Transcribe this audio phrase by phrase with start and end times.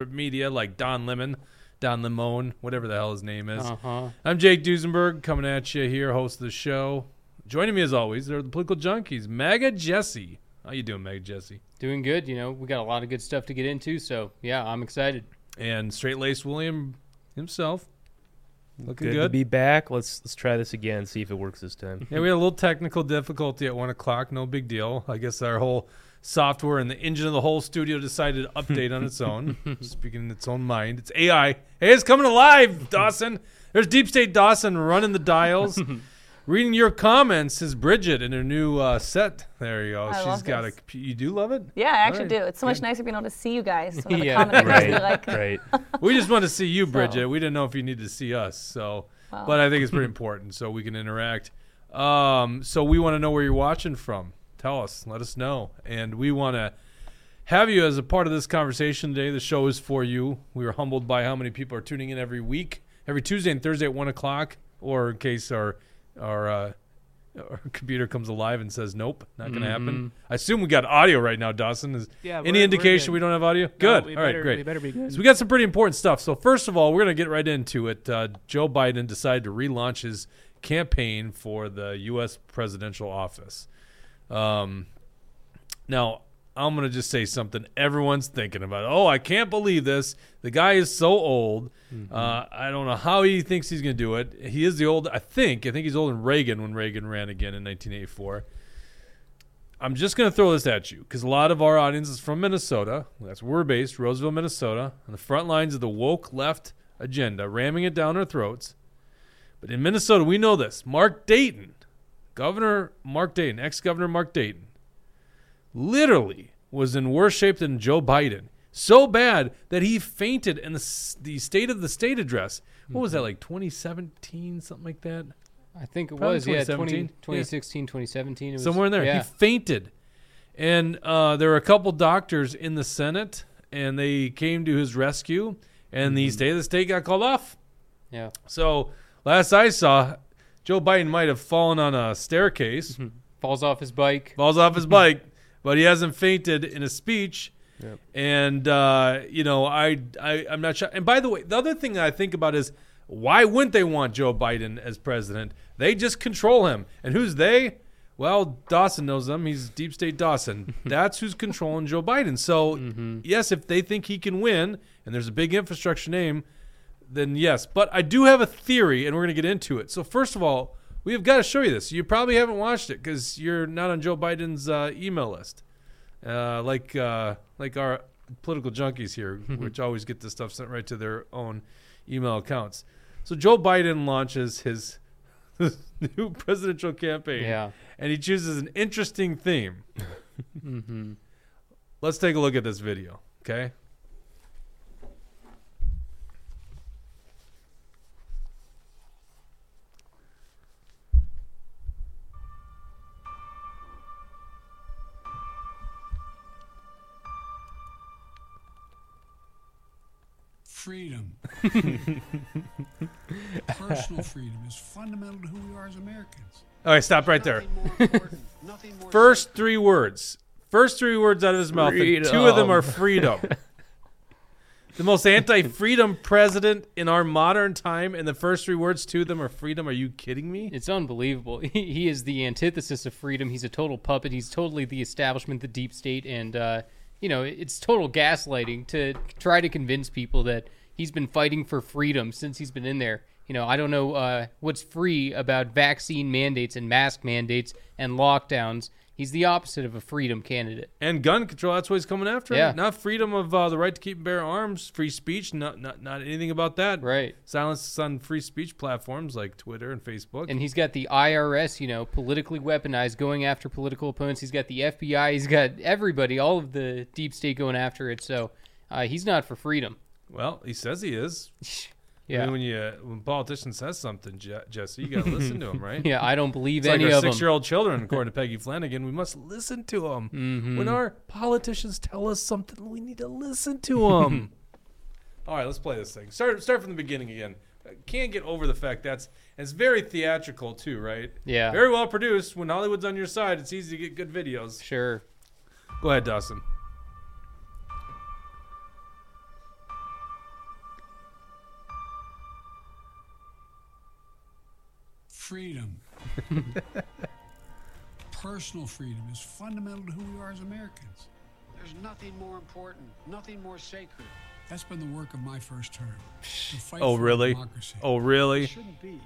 [0.00, 1.36] corporate media like Don Lemon,
[1.78, 3.62] Don Limon, whatever the hell his name is.
[3.62, 4.08] Uh-huh.
[4.24, 7.04] I'm Jake Duesenberg coming at you here, host of the show.
[7.46, 10.40] Joining me as always, they're the political junkies, Maga Jesse.
[10.64, 11.60] How you doing, Maga Jesse?
[11.80, 12.26] Doing good.
[12.26, 13.98] You know, we got a lot of good stuff to get into.
[13.98, 15.24] So yeah, I'm excited.
[15.58, 16.94] And straight laced William
[17.36, 17.84] himself.
[18.78, 19.22] Looking Good, good.
[19.24, 19.90] to be back.
[19.90, 21.04] Let's let's try this again.
[21.04, 22.06] See if it works this time.
[22.08, 24.32] Yeah, we had a little technical difficulty at one o'clock.
[24.32, 25.04] No big deal.
[25.06, 25.90] I guess our whole
[26.22, 30.24] software and the engine of the whole studio decided to update on its own, speaking
[30.24, 30.98] in its own mind.
[30.98, 31.52] It's AI.
[31.80, 33.40] Hey, it's coming alive, Dawson.
[33.72, 35.80] There's Deep State Dawson running the dials.
[36.46, 39.46] Reading your comments is Bridget in her new uh, set.
[39.60, 40.08] There you go.
[40.08, 40.74] I She's love got this.
[40.94, 40.98] a.
[40.98, 41.62] You do love it.
[41.76, 42.44] Yeah, I actually Alright, do.
[42.46, 42.82] It's so much good.
[42.82, 44.02] nicer being able to see you guys.
[44.06, 44.44] When Yeah.
[44.44, 45.60] the comment Right, like, right.
[46.00, 47.26] We just want to see you, So- Bridget.
[47.28, 48.58] We didn't know if you needed to see us.
[48.58, 49.44] So, Wow.
[49.46, 51.52] but I think it's pretty important so we can interact.
[51.92, 54.32] Um, so we want to know where you're watching from.
[54.60, 55.06] Tell us.
[55.06, 55.70] Let us know.
[55.86, 56.74] And we want to
[57.44, 59.30] have you as a part of this conversation today.
[59.30, 60.36] The show is for you.
[60.52, 63.62] We are humbled by how many people are tuning in every week, every Tuesday and
[63.62, 65.76] Thursday at one o'clock, or in case our
[66.20, 66.72] our uh,
[67.38, 70.12] our computer comes alive and says nope, not going to happen.
[70.28, 71.94] I assume we got audio right now, Dawson.
[71.94, 73.70] Is Yeah, any indication we don't have audio?
[73.78, 74.02] Good.
[74.02, 74.56] All right, better- great.
[74.58, 75.10] We better be good.
[75.12, 76.20] So we got some pretty important stuff.
[76.20, 78.06] So first of all, we're going to get right into it.
[78.10, 80.26] Uh, Joe Biden decided to relaunch his
[80.60, 82.38] campaign for the U.S.
[82.48, 83.66] presidential office.
[84.30, 84.86] Um,
[85.88, 86.22] now
[86.56, 88.84] I'm going to just say something everyone's thinking about.
[88.84, 90.14] Oh, I can't believe this.
[90.42, 91.70] The guy is so old.
[92.10, 94.34] Uh, I don't know how he thinks he's going to do it.
[94.40, 95.08] He is the old.
[95.08, 95.66] I think.
[95.66, 98.44] I think he's older than Reagan when Reagan ran again in 1984.
[99.80, 102.20] I'm just going to throw this at you because a lot of our audience is
[102.20, 103.06] from Minnesota.
[103.20, 107.48] That's where we're based, Roseville, Minnesota, on the front lines of the woke left agenda,
[107.48, 108.74] ramming it down our throats.
[109.60, 110.84] But in Minnesota, we know this.
[110.84, 111.69] Mark Dayton,
[112.40, 114.68] Governor Mark Dayton, ex Governor Mark Dayton,
[115.74, 118.44] literally was in worse shape than Joe Biden.
[118.72, 122.62] So bad that he fainted in the, the State of the State address.
[122.88, 125.26] What was that, like 2017, something like that?
[125.78, 127.08] I think it Probably was yeah 20, 2017.
[127.20, 128.48] 2016, 2017.
[128.48, 129.04] It was, somewhere in there.
[129.04, 129.18] Yeah.
[129.18, 129.92] He fainted,
[130.54, 134.96] and uh, there were a couple doctors in the Senate, and they came to his
[134.96, 135.56] rescue,
[135.92, 137.58] and the state of the state got called off.
[138.10, 138.30] yeah.
[138.46, 138.92] So
[139.26, 140.16] last I saw,
[140.64, 142.98] Joe Biden might have fallen on a staircase,
[143.40, 144.34] Falls off his bike.
[144.36, 145.22] falls off his bike,
[145.62, 147.52] but he hasn't fainted in a speech.
[147.82, 147.98] Yep.
[148.14, 150.90] And uh, you know, I, I I'm not sure.
[150.92, 152.72] And by the way, the other thing that I think about is
[153.06, 155.52] why wouldn't they want Joe Biden as president?
[155.78, 156.84] They just control him.
[157.02, 157.78] And who's they?
[158.18, 159.46] Well, Dawson knows them.
[159.46, 160.74] He's Deep State Dawson.
[160.84, 162.38] That's who's controlling Joe Biden.
[162.38, 162.78] So,
[163.24, 164.76] yes, if they think he can win,
[165.06, 166.44] and there's a big infrastructure name,
[167.10, 167.66] then yes.
[167.66, 169.90] But I do have a theory, and we're going to get into it.
[169.90, 171.90] So, first of all, we have got to show you this.
[171.92, 175.62] You probably haven't watched it because you're not on Joe Biden's uh, email list,
[176.26, 178.02] uh, like uh, like our
[178.42, 181.62] political junkies here, which always get this stuff sent right to their own
[182.08, 182.84] email accounts.
[183.24, 184.98] So Joe Biden launches his
[186.16, 187.70] new presidential campaign, Yeah.
[187.98, 189.84] and he chooses an interesting theme.
[190.62, 191.12] hmm
[192.02, 193.72] Let's take a look at this video, okay?
[210.80, 211.36] Freedom.
[213.66, 216.64] Personal freedom is fundamental to who we are as Americans.
[216.86, 217.64] All right, stop right there.
[217.64, 220.38] Nothing more important, nothing more First three words.
[220.70, 221.92] First three words out of his mouth.
[221.92, 223.40] and two of them are freedom.
[224.96, 229.28] the most anti-freedom president in our modern time, and the first three words, two of
[229.28, 229.86] them are freedom.
[229.86, 230.70] Are you kidding me?
[230.72, 231.58] It's unbelievable.
[231.58, 233.50] He, he is the antithesis of freedom.
[233.50, 234.32] He's a total puppet.
[234.32, 236.82] He's totally the establishment, the deep state, and uh,
[237.20, 241.80] you know it's total gaslighting to try to convince people that he's been fighting for
[241.80, 243.22] freedom since he's been in there.
[243.46, 248.18] You know, I don't know uh, what's free about vaccine mandates and mask mandates and
[248.18, 248.90] lockdowns.
[249.20, 250.88] He's the opposite of a freedom candidate.
[250.98, 251.74] And gun control.
[251.74, 252.54] That's what he's coming after.
[252.54, 252.72] Yeah.
[252.72, 255.52] Not freedom of uh, the right to keep and bear arms, free speech.
[255.52, 257.02] Not not not anything about that.
[257.02, 257.36] Right.
[257.44, 260.46] Silence on free speech platforms like Twitter and Facebook.
[260.48, 264.40] And he's got the IRS, you know, politically weaponized, going after political opponents.
[264.40, 265.32] He's got the FBI.
[265.32, 268.22] He's got everybody, all of the deep state going after it.
[268.22, 268.52] So
[268.90, 269.98] uh, he's not for freedom.
[270.30, 271.52] well, he says he is.
[272.30, 272.42] I Yeah.
[272.44, 275.82] mean, when you when politician says something, Je- Jesse, you got to listen to him,
[275.82, 276.04] right?
[276.06, 277.32] yeah, I don't believe It's like any our of them.
[277.32, 279.04] six-year-old children, according to Peggy Flanagan.
[279.04, 280.30] We must listen to them.
[280.32, 280.76] Mm-hmm.
[280.78, 284.52] When our politicians tell us something, we need to listen to them.
[285.48, 286.30] All right, let's play this thing.
[286.30, 287.56] Start start from the beginning again.
[287.86, 289.28] I can't get over the fact that's
[289.58, 291.32] it's very theatrical too, right?
[291.44, 291.72] Yeah.
[291.72, 292.54] Very well produced.
[292.54, 294.82] When Hollywood's on your side, it's easy to get good videos.
[294.82, 295.24] Sure.
[296.02, 296.60] Go ahead, Dawson.
[305.50, 305.96] Freedom.
[308.30, 311.26] Personal freedom is fundamental to who we are as Americans.
[311.74, 314.28] There's nothing more important, nothing more sacred.
[314.68, 316.14] That's been the work of my first term.
[316.42, 317.54] To fight Oh, for really?
[317.54, 317.96] Democracy.
[318.00, 318.66] Oh, It really?
[318.66, 319.18] shouldn't be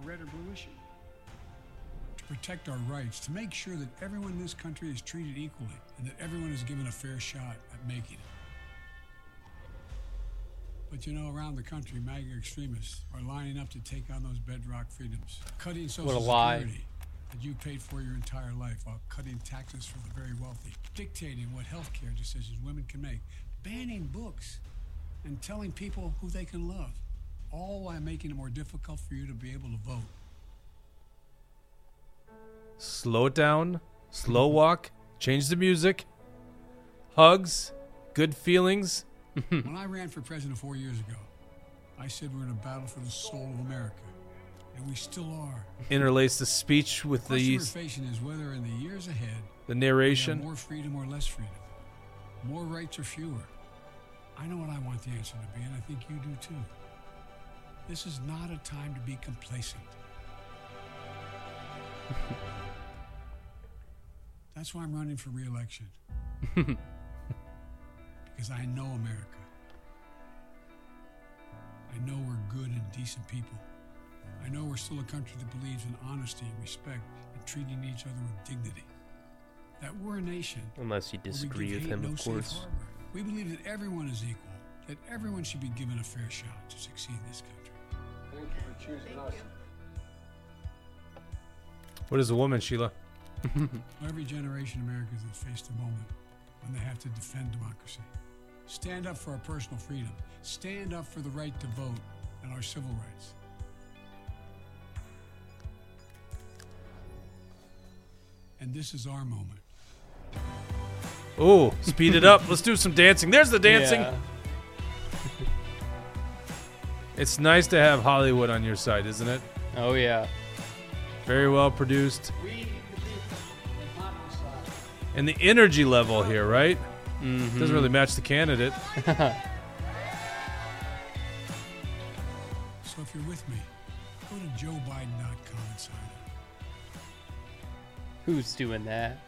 [0.00, 0.68] a red or blue issue.
[2.18, 5.74] To protect our rights, to make sure that everyone in this country is treated equally
[5.98, 8.20] and that everyone is given a fair shot at making it.
[10.90, 14.38] But you know, around the country, MAGA extremists are lining up to take on those
[14.38, 16.58] bedrock freedoms, cutting Social a lie.
[16.58, 16.84] Security
[17.30, 21.52] that you paid for your entire life while cutting taxes for the very wealthy, dictating
[21.52, 23.20] what health care decisions women can make,
[23.62, 24.60] banning books,
[25.24, 26.92] and telling people who they can love,
[27.52, 30.08] all while making it more difficult for you to be able to vote.
[32.78, 33.80] Slow it down,
[34.10, 36.06] slow walk, change the music,
[37.14, 37.72] hugs,
[38.14, 39.04] good feelings.
[39.48, 41.16] when I ran for president four years ago,
[41.98, 43.94] I said we're in a battle for the soul of America.
[44.76, 45.66] And we still are.
[45.90, 49.34] Interlace the speech with The question the we're facing is whether in the years ahead
[49.66, 50.40] the we have narration.
[50.40, 51.52] more freedom or less freedom,
[52.44, 53.42] more rights or fewer.
[54.38, 56.54] I know what I want the answer to be, and I think you do too.
[57.88, 59.82] This is not a time to be complacent.
[64.54, 65.86] That's why I'm running for re-election.
[68.38, 69.36] because I know America.
[71.92, 73.58] I know we're good and decent people.
[74.44, 77.00] I know we're still a country that believes in honesty and respect
[77.34, 78.84] and treating each other with dignity.
[79.82, 82.20] That we're a nation Unless you where we disagree give with hate him, no of
[82.20, 82.52] safe course.
[82.58, 82.86] harbor.
[83.12, 84.52] We believe that everyone is equal,
[84.86, 87.72] that everyone should be given a fair shot to succeed in this country.
[88.32, 89.34] Thank you for choosing us.
[92.08, 92.92] What is a woman, Sheila?
[94.06, 96.06] Every generation of Americans has faced a moment
[96.62, 98.00] when they have to defend democracy.
[98.68, 100.12] Stand up for our personal freedom.
[100.42, 101.98] Stand up for the right to vote
[102.42, 103.32] and our civil rights.
[108.60, 109.60] And this is our moment.
[111.38, 112.46] Oh, speed it up.
[112.48, 113.30] Let's do some dancing.
[113.30, 114.02] There's the dancing.
[114.02, 114.14] Yeah.
[117.16, 119.40] It's nice to have Hollywood on your side, isn't it?
[119.76, 120.28] Oh yeah.
[121.26, 122.30] Very well produced.
[125.16, 126.78] And the energy level here, right?
[127.22, 127.58] Mm-hmm.
[127.58, 128.72] Doesn't really match the candidate.
[132.98, 133.56] So if you're with me,
[134.28, 137.00] go to joebiden.com and sign up.
[138.26, 139.18] Who's doing that?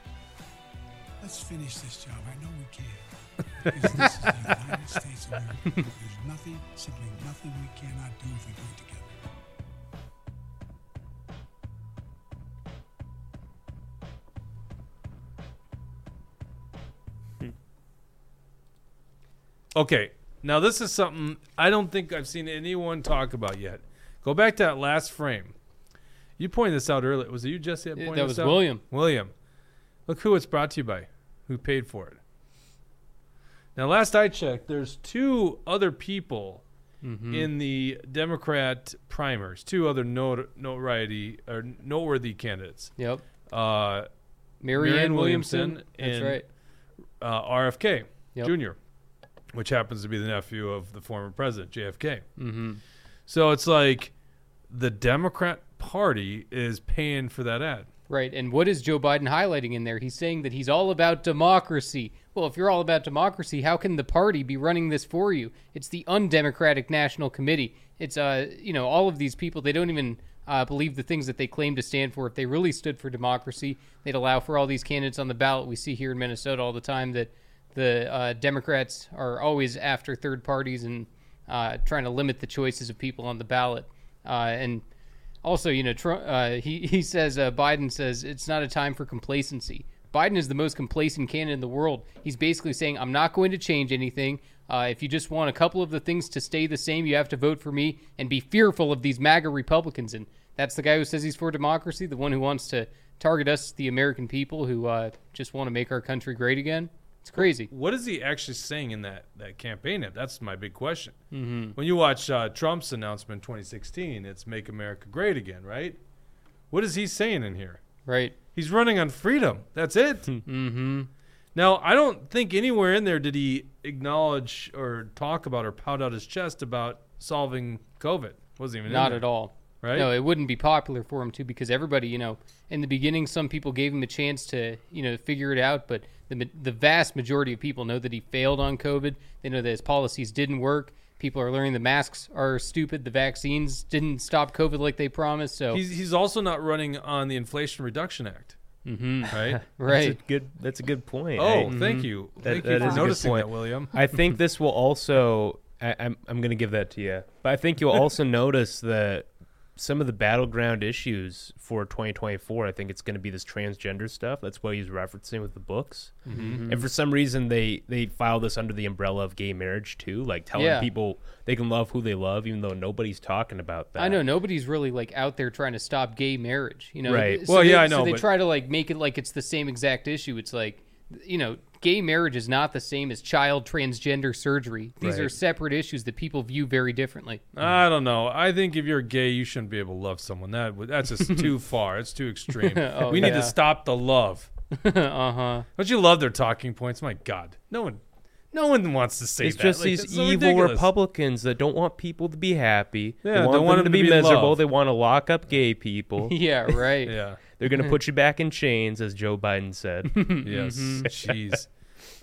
[1.23, 2.17] Let's finish this job.
[2.27, 2.85] I know we can.
[3.63, 5.57] Because this is the United States of America.
[5.77, 9.00] There's nothing, simply nothing we cannot do if we do it together.
[19.77, 20.11] Okay,
[20.43, 23.81] now this is something I don't think I've seen anyone talk about yet.
[24.25, 25.55] Go back to that last frame.
[26.39, 27.31] You pointed this out earlier.
[27.31, 27.91] Was it you, Jesse?
[27.91, 28.47] That, pointed that was out?
[28.47, 28.81] William.
[28.91, 29.31] William.
[30.07, 31.07] Look who it's brought to you by.
[31.49, 32.17] Who paid for it?
[33.77, 36.65] Now, last I checked, there's two other people
[37.03, 37.35] Mm-hmm.
[37.35, 39.65] in the Democrat primers.
[39.65, 42.91] Two other note, notoriety or noteworthy candidates.
[42.99, 43.21] Yep.
[43.51, 44.03] Uh,
[44.61, 45.59] Marianne, Marianne Williamson.
[45.61, 46.45] Williamson That's and- right.
[47.23, 48.47] uh, RFK Yep.
[48.47, 48.71] Jr.,
[49.53, 52.21] which happens to be the nephew of the former president JFK.
[52.39, 52.73] Mm-hmm.
[53.27, 54.13] So it's like
[54.71, 57.87] the Democrat Party is paying for that ad.
[58.09, 58.35] Right.
[58.35, 59.99] And what is Joe Biden highlighting in there?
[59.99, 62.13] He's saying that he's all about democracy.
[62.35, 65.53] Well, if you're all about democracy, how can the party be running this for you?
[65.75, 67.77] It's the undemocratic National Committee.
[68.01, 69.63] It's uh, you know, all of these people.
[69.63, 72.27] They don't even uh, believe the things that they claim to stand for.
[72.27, 75.69] If they really stood for democracy, they'd allow for all these candidates on the ballot.
[75.69, 77.31] We see here in Minnesota all the time that
[77.75, 81.07] the uh, Democrats are always after third parties and
[81.49, 83.85] uh, trying to limit the choices of people on the ballot.
[84.25, 84.83] Uh, and
[85.43, 88.95] also, you know, Trump, uh, he he says uh, Biden says it's not a time
[88.95, 89.87] for complacency.
[90.15, 92.05] Biden is the most complacent candidate in the world.
[92.23, 94.41] He's basically saying, "I'm not going to change anything.
[94.69, 97.17] Uh, if you just want a couple of the things to stay the same, you
[97.17, 100.83] have to vote for me and be fearful of these MAGA Republicans." And that's the
[100.83, 102.87] guy who says he's for democracy, the one who wants to
[103.19, 106.91] target us, the American people, who just want to make our country great again.
[107.21, 107.69] It's crazy.
[107.71, 110.15] What is he actually saying in that, that campaign ad?
[110.15, 111.13] That's my big question.
[111.33, 111.73] Mm-hmm.
[111.75, 115.97] When you watch uh, Trump's announcement 2016, it's "Make America Great Again," right?
[116.71, 117.81] What is he saying in here?
[118.07, 118.35] Right.
[118.55, 119.61] He's running on freedom.
[119.75, 120.23] That's it.
[120.27, 121.03] Mm-hmm.
[121.57, 126.01] Now, I don't think anywhere in there did he acknowledge or talk about or pout
[126.01, 128.35] out his chest about solving COVID.
[128.59, 129.57] Wasn't even Not at all.
[129.83, 129.99] right?
[129.99, 132.39] No, it wouldn't be popular for him to because everybody, you know,
[132.71, 135.89] in the beginning, some people gave him a chance to, you know, figure it out,
[135.89, 139.15] but the the vast majority of people know that he failed on COVID.
[139.43, 140.93] They know that his policies didn't work.
[141.19, 143.05] People are learning the masks are stupid.
[143.05, 145.57] The vaccines didn't stop COVID like they promised.
[145.57, 148.57] So He's he's also not running on the Inflation Reduction Act.
[148.87, 149.25] Mm-hmm.
[149.37, 149.53] Right.
[149.53, 150.51] That's a right, good.
[150.61, 151.41] That's a good point.
[151.41, 152.31] Oh, I- thank you.
[152.39, 153.47] That- Thank that you is a for good noticing point.
[153.47, 153.89] that, William.
[153.93, 155.59] I think this will also.
[155.83, 158.81] I, I'm I'm going to give that to you, but I think you'll also notice
[158.81, 159.27] that
[159.81, 162.67] some of the battleground issues for 2024.
[162.67, 164.41] I think it's going to be this transgender stuff.
[164.43, 166.13] That's what he's referencing with the books.
[166.29, 166.73] Mm-hmm.
[166.73, 170.23] And for some reason, they they file this under the umbrella of gay marriage too,
[170.23, 170.81] like telling Yeah.
[170.81, 174.03] people they can love who they love, even though nobody's talking about that.
[174.03, 176.91] I know nobody's really like out there trying to stop gay marriage.
[176.93, 177.47] You know, Right.
[177.47, 179.17] So Well, they- yeah, I So know, they but- try to like make it like
[179.17, 180.37] it's the same exact issue.
[180.37, 180.85] It's like,
[181.25, 184.93] you know, gay marriage is not the same as child transgender surgery.
[185.01, 187.41] These are separate issues that people view very differently.
[187.57, 188.29] I don't know.
[188.29, 190.51] I think if you're gay, you shouldn't be able to love someone.
[190.51, 191.99] That that's just too far.
[191.99, 192.73] It's too extreme.
[192.77, 193.35] Oh, we need yeah.
[193.37, 194.51] to stop the love.
[194.85, 194.91] uh
[195.33, 195.63] huh.
[195.77, 197.03] Don't you love their talking points?
[197.03, 198.01] My God, no one,
[198.53, 199.63] no one wants to say It's that.
[199.63, 200.71] just Like, these so evil ridiculous.
[200.73, 203.17] Republicans that don't want people to be happy.
[203.25, 204.51] Yeah, they they want want them to them to be be miserable.
[204.51, 204.59] love.
[204.59, 206.29] They want to lock up gay people.
[206.31, 206.63] Yeah.
[206.71, 207.09] Right.
[207.09, 207.37] Yeah.
[207.61, 207.91] They're going to hmm.
[207.91, 210.11] put you back in chains, as Joe Biden said.
[210.17, 210.77] Yes.
[210.77, 211.07] Mm-hmm.
[211.07, 211.67] Jeez.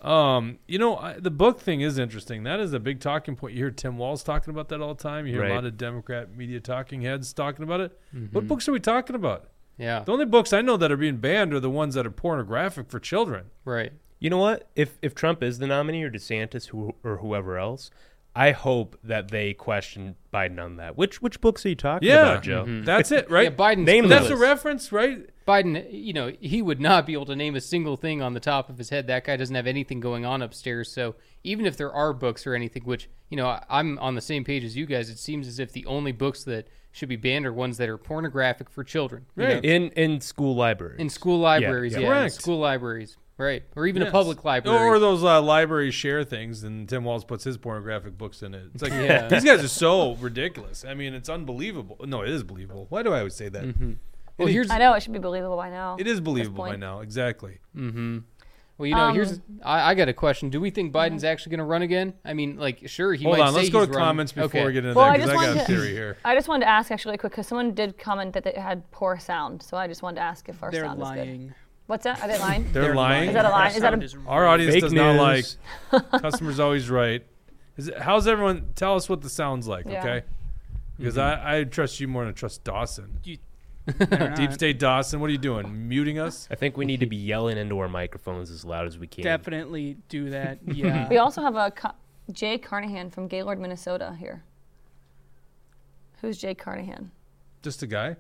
[0.03, 2.44] Um, you know, I, the book thing is interesting.
[2.44, 3.53] That is a big talking point.
[3.53, 5.27] You hear Tim Walz talking about that all the time.
[5.27, 8.00] You hear a lot of Democrat media talking heads talking about it.
[8.15, 8.34] Mm-hmm.
[8.34, 9.50] What books are we talking about?
[9.77, 10.03] Yeah.
[10.03, 12.89] The only books I know that are being banned are the ones that are pornographic
[12.89, 13.51] for children.
[13.63, 13.94] Right.
[14.20, 14.67] You know what?
[14.75, 17.91] If if Trump is the nominee or DeSantis who, or whoever else,
[18.39, 20.96] I hope that they question Biden on that.
[20.96, 22.63] Which which books are you talking Yeah, about, Joe?
[22.65, 22.84] Mm-hmm.
[22.84, 23.51] that's it, right?
[23.51, 23.58] Yeah.
[23.58, 25.27] Biden's Name That's a reference, right?
[25.48, 28.39] Biden, you know, he would not be able to name a single thing on the
[28.39, 29.08] top of his head.
[29.08, 30.91] That guy doesn't have anything going on upstairs.
[30.91, 34.22] So even if there are books or anything, which, you know, I- I'm on the
[34.22, 37.15] same page as you guys, it seems as if the only books that should be
[37.15, 39.25] banned are ones that are pornographic for children.
[39.36, 39.65] you know, Right.
[39.65, 41.00] In in school libraries.
[41.00, 42.00] in school libraries, yeah.
[42.00, 42.06] yeah.
[42.08, 42.34] in Correct.
[42.36, 43.63] school libraries, right.
[43.75, 44.77] Or even a public library.
[44.77, 48.63] Or those uh, library share things, and Tim Walz puts his pornographic books in it.
[48.74, 49.27] It's like Yeah.
[49.27, 50.84] these guys are so ridiculous.
[50.88, 51.98] I mean, it's unbelievable.
[52.06, 52.88] No, it is believable.
[52.89, 53.98] Why do I always say that?
[54.38, 55.98] well, here's I know it should be believable by now.
[56.00, 57.00] It is believable by now.
[57.01, 57.60] Exactly.
[58.79, 60.51] Well, you know, Um, here's I, I got a question.
[60.51, 62.13] Do we think Biden's actually going to run again?
[62.24, 63.53] I mean, like, sure, he Hold might on.
[63.53, 64.00] say Let's go to running.
[64.06, 64.65] comments before okay.
[64.67, 66.17] we get into Well, that I because just I, got a wanted to- theory here.
[66.25, 69.17] I just wanted to ask actually quick because someone did comment that it had poor
[69.17, 71.56] sound, so I just wanted to ask if our They're sound is good.
[71.88, 72.00] Lying.
[72.00, 72.22] What's that?
[72.22, 72.72] Are they lying?
[72.72, 73.29] They're, lying.
[73.29, 73.67] Is that a lie?
[73.70, 75.46] Is that a- Sound Our audience Fake does not like
[75.91, 76.03] news.
[76.22, 77.25] customers always right.
[77.77, 78.74] Is it, how's everyone?
[78.75, 80.00] Tell us what the sounds like, Yeah.
[80.00, 80.25] okay?
[80.98, 81.48] Because mm-hmm.
[81.48, 83.20] I, I trust you more than I trust Dawson.
[83.24, 83.38] You-
[84.36, 84.51] Deep.
[84.51, 85.88] State Dawson, what are you doing?
[85.88, 86.50] Muting us?
[86.51, 89.24] I think we need to be yelling into our microphones as loud as we can.
[89.24, 90.60] Definitely do that.
[90.67, 91.08] Yeah.
[91.08, 91.94] We also have a co-
[92.29, 94.44] Jay Carnahan from Gaylord, Minnesota here.
[96.20, 97.12] Who's Jay Carnahan?
[97.63, 98.17] Just a guy?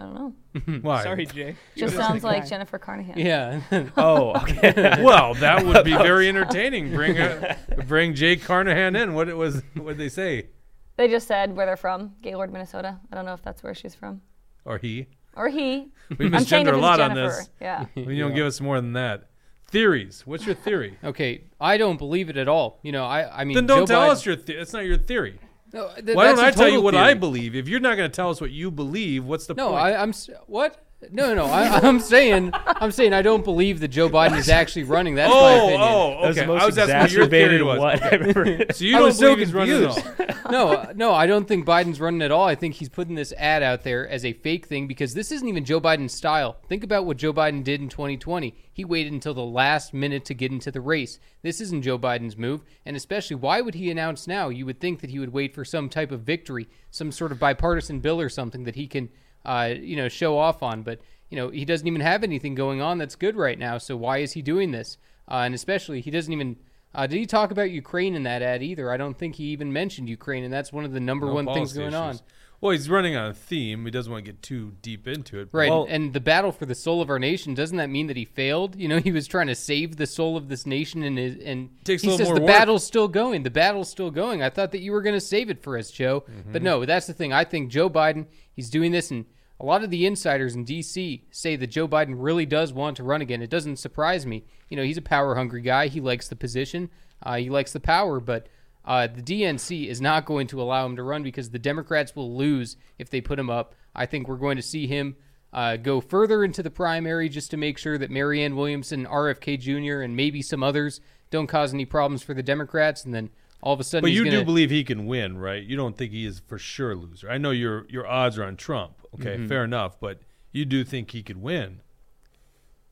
[0.00, 0.78] I don't know.
[0.82, 1.02] Why?
[1.02, 1.56] Sorry, Jay.
[1.76, 2.48] Just sounds like guy.
[2.48, 3.18] Jennifer Carnahan.
[3.18, 3.60] Yeah.
[3.96, 5.02] Oh, okay.
[5.02, 6.92] Well, that would be very entertaining.
[6.94, 9.14] Bring a, bring Jay Carnahan in.
[9.14, 9.62] What it was?
[9.74, 10.48] What did they say?
[10.96, 12.98] They just said where they're from, Gaylord, Minnesota.
[13.12, 14.20] I don't know if that's where she's from.
[14.64, 15.06] Or he?
[15.36, 15.92] Or he.
[16.18, 17.36] We I'm saying misgender a it's lot on Jennifer.
[17.36, 17.50] this.
[17.60, 17.84] Yeah.
[17.94, 19.28] Well, you don't give us more than that.
[19.70, 20.22] Theories.
[20.26, 20.96] What's your theory?
[21.04, 21.44] okay.
[21.60, 22.80] I don't believe it at all.
[22.82, 24.36] You know, I I mean, then don't Joe tell Biden- us your.
[24.36, 25.38] The- that's not your theory.
[25.72, 27.54] No, th- Why don't I tell you what I believe?
[27.54, 29.82] If you're not going to tell us what you believe, what's the No, point?
[29.82, 30.12] I, I'm
[30.46, 30.87] what?
[31.12, 34.82] No, no, I, I'm saying, I'm saying, I don't believe that Joe Biden is actually
[34.82, 35.14] running.
[35.14, 35.80] That's my oh, opinion.
[35.80, 36.46] oh, That was okay.
[36.46, 37.78] the most I was asking what your theory exacerbated was.
[37.78, 40.20] what I've ever- So you I don't was so he's running at confused.
[40.46, 40.50] all?
[40.52, 42.46] no, uh, no, I don't think Biden's running at all.
[42.46, 45.46] I think he's putting this ad out there as a fake thing because this isn't
[45.46, 46.56] even Joe Biden's style.
[46.68, 48.54] Think about what Joe Biden did in 2020.
[48.72, 51.20] He waited until the last minute to get into the race.
[51.42, 54.48] This isn't Joe Biden's move, and especially why would he announce now?
[54.48, 57.38] You would think that he would wait for some type of victory, some sort of
[57.38, 59.10] bipartisan bill or something that he can,
[59.44, 60.82] uh, you know, show off on.
[60.82, 63.78] But you know, he doesn't even have anything going on that's good right now.
[63.78, 64.98] So why is he doing this?
[65.30, 66.56] Uh, and especially, he doesn't even.
[66.94, 68.90] Uh, did he talk about Ukraine in that ad either?
[68.90, 71.44] I don't think he even mentioned Ukraine, and that's one of the number No one
[71.46, 72.18] things policy going on.
[72.60, 73.84] Well, he's running on a theme.
[73.84, 75.48] He doesn't want to get too deep into it.
[75.52, 78.16] Right, Well- and the battle for the soul of our nation doesn't that mean that
[78.16, 78.74] he failed?
[78.74, 81.70] You know, he was trying to save the soul of this nation, and his, and
[81.84, 82.46] Takes he says the work.
[82.46, 83.44] battle's still going.
[83.44, 84.42] The battle's still going.
[84.42, 86.22] I thought that you were going to save it for us, Joe.
[86.22, 86.52] Mm-hmm.
[86.52, 87.32] But no, that's the thing.
[87.32, 89.26] I think Joe Biden, he's doing this, and
[89.60, 91.24] a lot of the insiders in D.C.
[91.30, 93.40] say that Joe Biden really does want to run again.
[93.40, 94.44] It doesn't surprise me.
[94.68, 95.86] You know, he's a power hungry guy.
[95.86, 96.90] He likes the position.
[97.22, 98.48] Uh, he likes the power, but.
[98.88, 102.34] Uh, the DNC is not going to allow him to run because the Democrats will
[102.36, 103.74] lose if they put him up.
[103.94, 105.14] I think we're going to see him
[105.52, 110.00] uh, go further into the primary just to make sure that Marianne Williamson, RFK Jr.,
[110.00, 113.04] and maybe some others don't cause any problems for the Democrats.
[113.04, 113.28] And then
[113.60, 115.62] all of a sudden, But he's you gonna, do believe he can win, right?
[115.62, 117.30] You don't think he is for sure a loser.
[117.30, 118.94] I know your your odds are on Trump.
[119.16, 119.48] Okay, Mm-hmm.
[119.48, 120.00] fair enough.
[120.00, 120.20] But
[120.52, 121.80] you do think he could win.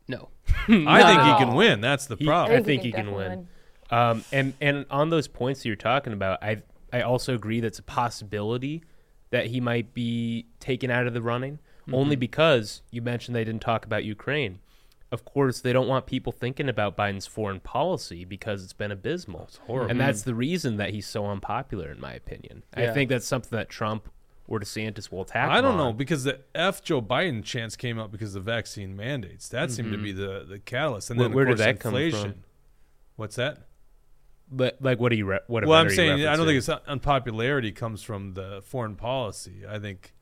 [0.09, 0.29] no.
[0.69, 1.81] I think at he can win.
[1.81, 2.59] That's the He- problem.
[2.59, 3.49] I think he can definitely win.
[3.91, 6.63] Um, and and on those points that you're talking about, I
[6.93, 8.83] I also agree that's a possibility
[9.31, 11.59] that he might be taken out of the running,
[11.93, 12.21] only mm-hmm.
[12.21, 14.61] because you mentioned they didn't talk about Ukraine.
[15.13, 19.45] Of course, they don't want people thinking about Biden's foreign policy because it's been abysmal.
[19.45, 19.91] It's horrible.
[19.91, 20.31] And that's mm-hmm.
[20.31, 22.65] the reason that he's so unpopular, in my opinion.
[22.75, 24.09] I think that's something that Trump
[24.49, 25.51] or DeSantis will attack.
[25.51, 28.97] I don't know because the F Joe Biden chance came up because of the vaccine
[28.97, 29.49] mandates.
[29.49, 30.05] That seemed to mm-hmm.
[30.05, 31.11] be the the catalyst.
[31.11, 32.35] And Where- then of where did course, that come from?
[33.17, 33.59] What's that?
[34.51, 35.27] But like, what do you?
[35.27, 39.65] Re- what well, I'm saying I don't think it's unpopularity comes from the foreign policy.
[39.69, 40.13] I think.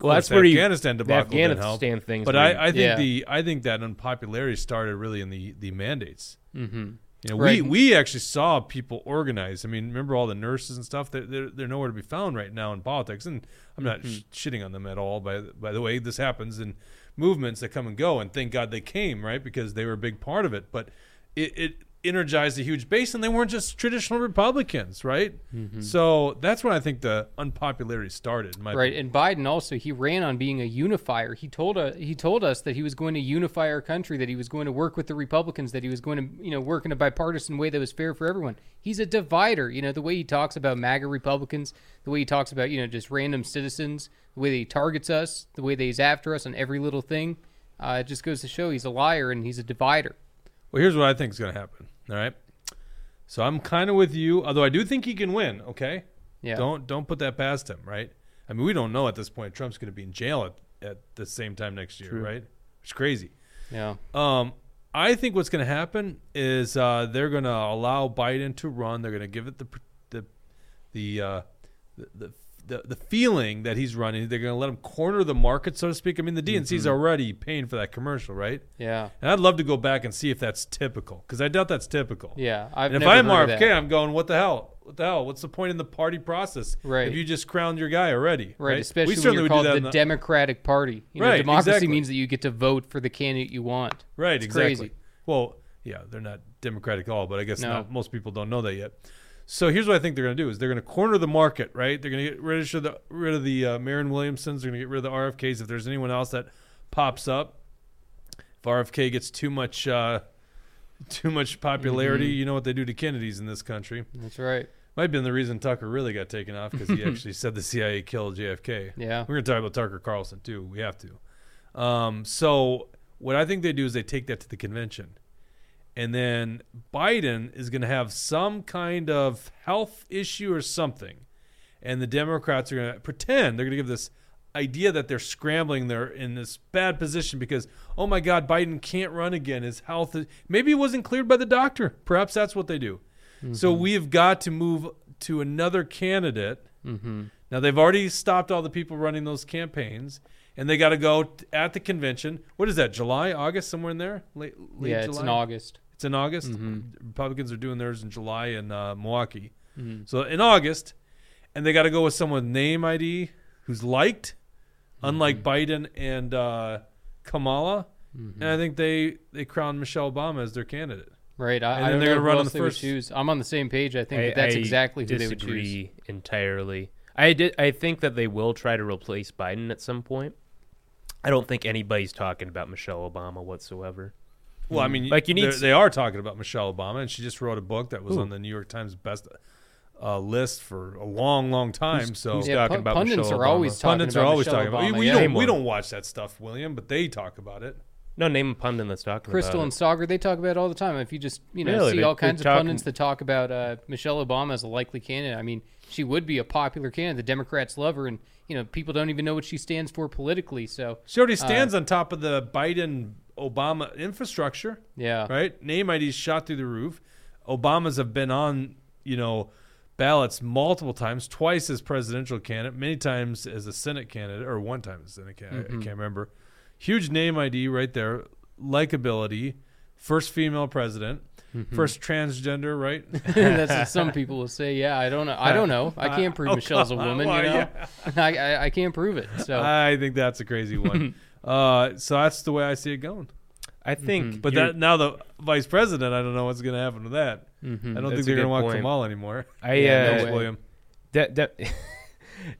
[0.00, 1.74] Well, that's where the you- Afghanistan the debacle didn't help.
[1.82, 2.96] Afghanistan things But were- I, I think Yeah.
[2.96, 6.36] the I think that unpopularity started really in the the mandates.
[6.54, 6.76] Mm-hmm.
[7.24, 7.62] You know, Right.
[7.62, 9.64] we we actually saw people organize.
[9.64, 11.10] I mean, remember all the nurses and stuff?
[11.10, 13.26] They're, they're, they're nowhere to be found right now in politics.
[13.26, 13.46] And
[13.78, 15.20] I'm not sh- shitting on them at all.
[15.20, 16.74] By the- by the way, this happens in
[17.16, 18.20] movements that come and go.
[18.20, 19.42] And thank God they came, right?
[19.42, 20.70] Because they were a big part of it.
[20.70, 20.90] But
[21.34, 21.74] it, it
[22.04, 25.34] energized a huge base, and they weren't just traditional Republicans, right?
[25.82, 28.56] So that's when I think the unpopularity started.
[28.76, 31.34] Right, and Biden also he ran on being a unifier.
[31.34, 34.28] He told uh, he told us that he was going to unify our country, that
[34.28, 36.60] he was going to work with the Republicans, that he was going to you know
[36.60, 38.56] work in a bipartisan way that was fair for everyone.
[38.80, 39.70] He's a divider.
[39.70, 41.72] You know the way he talks about MAGA Republicans,
[42.04, 45.08] the way he talks about you know just random citizens, the way that he targets
[45.08, 47.36] us, the way that he's after us on every little thing.
[47.78, 50.14] Uh, it just goes to show he's a liar and he's a divider.
[50.70, 51.88] Well, here's what I think is going to happen.
[52.12, 52.34] All right.
[53.26, 55.62] So I'm kind of with you, although I do think he can win.
[55.62, 56.04] Okay.
[56.42, 56.56] Yeah.
[56.56, 58.12] Don't don't put that past him, right?
[58.48, 59.54] I mean, we don't know at this point.
[59.54, 62.44] Trump's going to be in jail at, at the same time next year, right?
[62.82, 63.30] It's crazy.
[63.70, 63.94] Yeah.
[64.12, 64.52] Um,
[64.92, 69.00] I think what's going to happen is uh, they're going to allow Biden to run.
[69.00, 69.66] They're going to give it the
[70.10, 70.24] the
[70.92, 71.42] the, uh,
[71.96, 72.32] the the
[72.66, 74.28] the the feeling that he's running.
[74.28, 76.18] They're going to let him corner the market, so to speak.
[76.18, 76.88] I mean, the DNC's mm-hmm.
[76.88, 78.62] already paying for that commercial, right?
[78.78, 79.10] Yeah.
[79.20, 81.86] And I'd love to go back and see if that's typical, because I doubt that's
[81.86, 82.34] typical.
[82.36, 82.68] Yeah.
[82.74, 83.72] I've And if I'm RFK.
[83.72, 84.76] I'm going, what the hell?
[84.82, 85.26] What the hell?
[85.26, 86.76] What's the point in the party process?
[86.82, 87.08] Right.
[87.08, 88.80] If you just crowned your guy already, Right, right?
[88.80, 91.04] especially we when certainly you're called the, the Democratic Party.
[91.12, 91.88] You know, Right, democracy exactly.
[91.88, 94.04] means that you get to vote for the candidate you want.
[94.16, 94.76] Right, It's exactly.
[94.76, 94.92] crazy.
[95.26, 97.68] Well, yeah, they're not democratic at all, but I guess No.
[97.68, 98.92] not, most people don't know that yet.
[99.46, 101.26] So here's what I think they're going to do: is they're going to corner the
[101.28, 102.00] market, right?
[102.00, 104.62] They're going to get rid of the rid of the uh, Marianne Williamsons.
[104.62, 105.60] They're going to get rid of the RFKs.
[105.60, 106.46] If there's anyone else that
[106.90, 107.58] pops up,
[108.38, 110.20] if RFK gets too much uh,
[111.08, 112.38] too much popularity, Mm-hmm.
[112.38, 114.04] you know what they do to Kennedys in this country.
[114.14, 114.68] That's right.
[114.96, 117.62] Might have been the reason Tucker really got taken off because he actually said the
[117.62, 118.92] CIA killed JFK.
[118.96, 119.20] Yeah.
[119.22, 120.62] We're going to talk about Tucker Carlson too.
[120.62, 121.80] We have to.
[121.80, 125.16] Um, so what I think they do is they take that to the convention,
[125.96, 131.26] and then Biden is going to have some kind of health issue or something,
[131.82, 134.10] and the Democrats are going to pretend they're going to give this
[134.54, 135.88] idea that they're scrambling.
[135.88, 139.62] They're in this bad position because oh my God, Biden can't run again.
[139.62, 141.96] His health is maybe it wasn't cleared by the doctor.
[142.04, 143.00] Perhaps that's what they do.
[143.52, 144.88] So we've got to move
[145.20, 146.64] to another candidate.
[146.86, 147.24] Mm-hmm.
[147.50, 150.20] Now they've already stopped all the people running those campaigns,
[150.56, 152.40] and they got to go t- at the convention.
[152.56, 152.92] What is that?
[152.92, 154.22] July, August, somewhere in there?
[154.34, 155.08] Late, late yeah, July.
[155.08, 155.78] it's in August.
[155.94, 156.52] It's in August.
[157.00, 159.52] Republicans are doing theirs in July in uh, Milwaukee.
[159.78, 160.08] Mhm.
[160.08, 160.94] So in August,
[161.54, 163.30] and they got to go with someone with name ID
[163.64, 164.34] who's liked,
[165.02, 166.78] unlike Biden and uh,
[167.24, 167.86] Kamala.
[168.14, 171.08] And I think they they crowned Michelle Obama as their candidate.
[171.38, 171.62] Right.
[171.62, 172.80] I, and I don't they're going to run on the first.
[172.80, 173.10] Choose.
[173.14, 173.96] I'm on the same page.
[173.96, 175.62] I think I- that that's I exactly who they would choose.
[175.62, 176.90] disagree entirely.
[177.16, 177.54] I did.
[177.58, 180.34] I think that they will try to replace Biden at some point.
[181.24, 184.14] I don't think anybody's talking about Michelle Obama whatsoever.
[184.68, 187.22] Well, I mean, Like, you need they're- they are talking about Michelle Obama, and she
[187.22, 189.28] just wrote a book that was on the New York Times best
[190.02, 192.14] uh, list for a long, long time.
[192.16, 193.80] so who's Yeah, talking pu- about pundits Michelle are always Obama?
[193.80, 194.82] talking pundits about are always Michelle talking about.
[194.82, 194.98] Obama, it.
[194.98, 195.20] We yeah.
[195.20, 197.76] don't, we don't watch that stuff, William, but they talk about it.
[198.16, 199.30] No, name a pundit that's talking about.
[199.30, 199.76] Crystal about and it.
[199.76, 200.96] Saagar, they talk about it all the time.
[200.96, 201.92] If you just you know Really?
[201.92, 204.68] see They- all kinds of talking- pundits that talk about uh, Michelle Obama as a
[204.68, 205.38] likely candidate.
[205.38, 207.18] I mean, she would be a popular candidate.
[207.18, 210.08] The Democrats love her, and you know people don't even know what she stands for
[210.08, 210.66] politically.
[210.66, 215.62] So She already uh, stands on top of the Biden Obama infrastructure, yeah, right?
[215.62, 217.00] Name IDs shot through the roof.
[217.48, 219.50] Obamas have been on, you know,
[219.96, 224.80] ballots multiple times, twice as presidential candidate, many times as a Senate candidate, or one
[224.82, 225.66] time as a Senate candidate.
[225.66, 225.80] I mm-hmm.
[225.80, 226.30] can't remember.
[226.78, 228.24] Huge name ID right there,
[228.60, 229.54] likability,
[229.94, 231.22] first female president,
[231.72, 233.04] first transgender, right?
[233.12, 234.74] that's what some people will say.
[234.74, 235.36] Yeah, I don't know.
[235.38, 235.92] I don't know.
[235.96, 237.18] I can't prove Oh, Michelle's a come on.
[237.18, 237.26] woman.
[237.28, 237.86] You know, yeah.
[238.16, 239.28] I, I I can't prove it.
[239.44, 241.14] So I think that's a crazy one.
[241.44, 243.28] uh, so that's the way I see it going.
[243.84, 244.40] I think, Mm-hmm.
[244.40, 247.48] But that now the vice president, I don't know what's going to happen with that.
[247.64, 247.80] mhm.
[247.98, 248.76] I don't That's think they're going to want point.
[248.76, 249.46] Kamal anymore.
[249.60, 250.58] I Yeah, uh, no William.
[251.10, 251.50] de- de-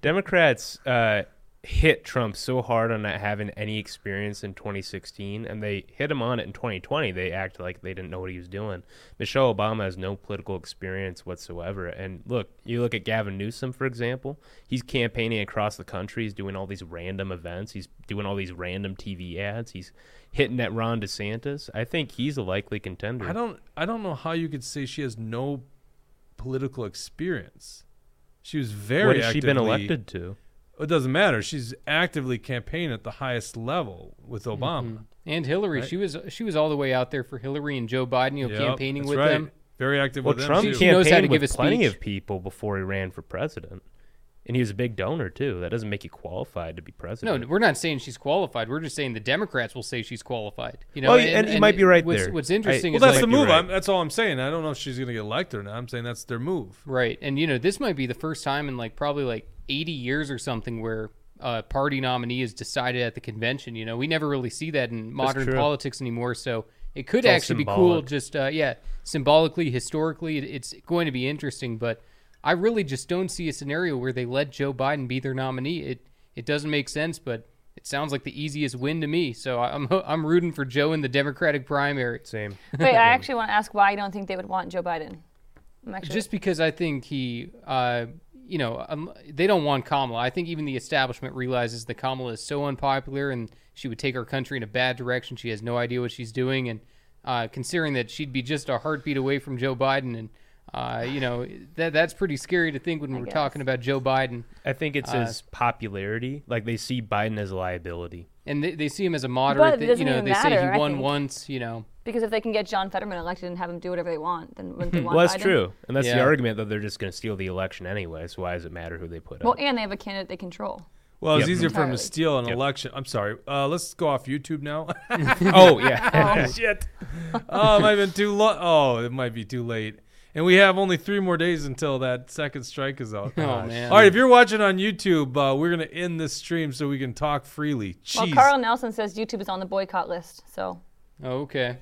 [0.01, 1.23] Democrats, uh,
[1.65, 6.21] hit Trump so hard on not having any experience in 2016, and they hit him
[6.21, 7.13] on it in 2020.
[7.13, 8.83] They act like they didn't know what he was doing.
[9.17, 11.87] Michelle Obama has no political experience whatsoever.
[11.87, 14.41] And look, you look at Gavin Newsom, for example.
[14.67, 16.25] He's campaigning across the country.
[16.25, 17.73] He's doing all these random events.
[17.73, 19.71] He's doing all these random TV ads.
[19.71, 19.93] He's
[20.33, 21.71] hitting at Ron DeSantis.
[21.73, 23.29] I think he's a likely contender.
[23.29, 25.63] I don't I don't know how you could say she has no
[26.37, 27.85] political experience.
[28.43, 30.37] She was very what has she been elected to?
[30.81, 31.43] It doesn't matter.
[31.43, 34.63] She's actively campaigning at the highest level with mm-hmm.
[34.63, 35.05] Obama.
[35.25, 35.89] And Hillary, Right.
[35.89, 38.49] she was she was all the way out there for Hillary and Joe Biden, you
[38.49, 39.29] know, Yep, campaigning with right.
[39.29, 39.51] them.
[39.79, 40.73] Very active Well, with Trump them.
[40.73, 40.79] too.
[40.79, 41.95] She knows how to campaigned give with a plenty speech.
[41.95, 43.83] of people before he ran for president,
[44.47, 45.61] and he was a big donor too.
[45.61, 47.27] That doesn't make you qualified to be president.
[47.27, 47.51] No, president.
[47.51, 48.69] we're not saying she's qualified.
[48.69, 50.79] We're just saying the Democrats will say she's qualified.
[50.95, 52.33] You know, Well, and you might be right what's, there.
[52.33, 53.47] What's I- interesting Well, is that's like, the move.
[53.49, 53.59] right.
[53.59, 54.41] I'm, that's all I'm saying.
[54.41, 55.75] I don't know if she's going to get elected or not.
[55.77, 56.81] I'm saying that's their move.
[56.85, 57.19] Right.
[57.23, 60.31] And you know, this might be the first time in like probably like 80 years
[60.31, 61.11] or something where
[61.43, 63.75] a party nominee is decided at the convention.
[63.75, 66.35] You know, we never really see that in modern politics anymore.
[66.35, 68.03] So it could It's actually be cool.
[68.03, 71.79] Just uh, yeah, symbolically, historically, it's going to be interesting.
[71.79, 72.01] But
[72.45, 75.81] I really just don't see a scenario where they let Joe Biden be their nominee.
[75.81, 77.49] It it doesn't make sense, but.
[77.75, 81.01] It sounds like the easiest win to me, so I'm I'm rooting for Joe in
[81.01, 82.21] the Democratic primary.
[82.23, 82.59] Same.
[82.79, 85.17] Wait, I actually want to ask why you don't think they would want Joe Biden.
[85.87, 88.07] I'm actually just because I think he, uh,
[88.47, 90.19] you know, um, they don't want Kamala.
[90.21, 94.17] I think even the establishment realizes that Kamala is so unpopular and she would take
[94.17, 95.37] our country in a bad direction.
[95.37, 96.81] She has no idea what she's doing, and
[97.25, 100.29] uh, considering that she'd be just a heartbeat away from Joe Biden, and
[100.75, 103.35] uh, you know that that's pretty scary to think when we're guess.
[103.35, 104.45] talking about Joe Biden.
[104.65, 106.43] I think it's Uh, his popularity.
[106.47, 108.29] Like they see Biden as a liability.
[108.45, 109.75] And they, they see him as a moderate.
[109.75, 111.49] it that, doesn't you know, even they say matter, I he won once.
[111.49, 114.11] You know, because if they can get John Fetterman elected and have him do whatever
[114.11, 115.43] they want, then wouldn't they want Well, that's Biden?
[115.47, 116.23] true, and that's the Yeah.
[116.23, 118.27] argument that they're just going to steal the election anyway.
[118.29, 119.61] So why does it matter who they put Well, up?
[119.61, 120.83] and they have a candidate they control.
[121.21, 121.53] Well, it's Yep.
[121.57, 122.55] easier for him to steal an Yep.
[122.55, 122.91] election.
[122.95, 123.37] I'm sorry.
[123.47, 124.89] Uh, let's go off YouTube now.
[125.55, 126.89] oh yeah, Shit.
[127.49, 130.01] Oh, it might have been too lo- Oh, it might be too late.
[130.35, 133.35] And we have only three more days until that second strike is out.
[133.37, 133.93] Oh, man.
[133.93, 136.99] All right, if you're watching on YouTube, uh, we're gonna end this stream so we
[136.99, 137.99] can talk freely.
[138.17, 140.43] Well, Carl Nelson says YouTube is on the boycott list.
[140.53, 140.81] So
[141.23, 141.77] oh, okay.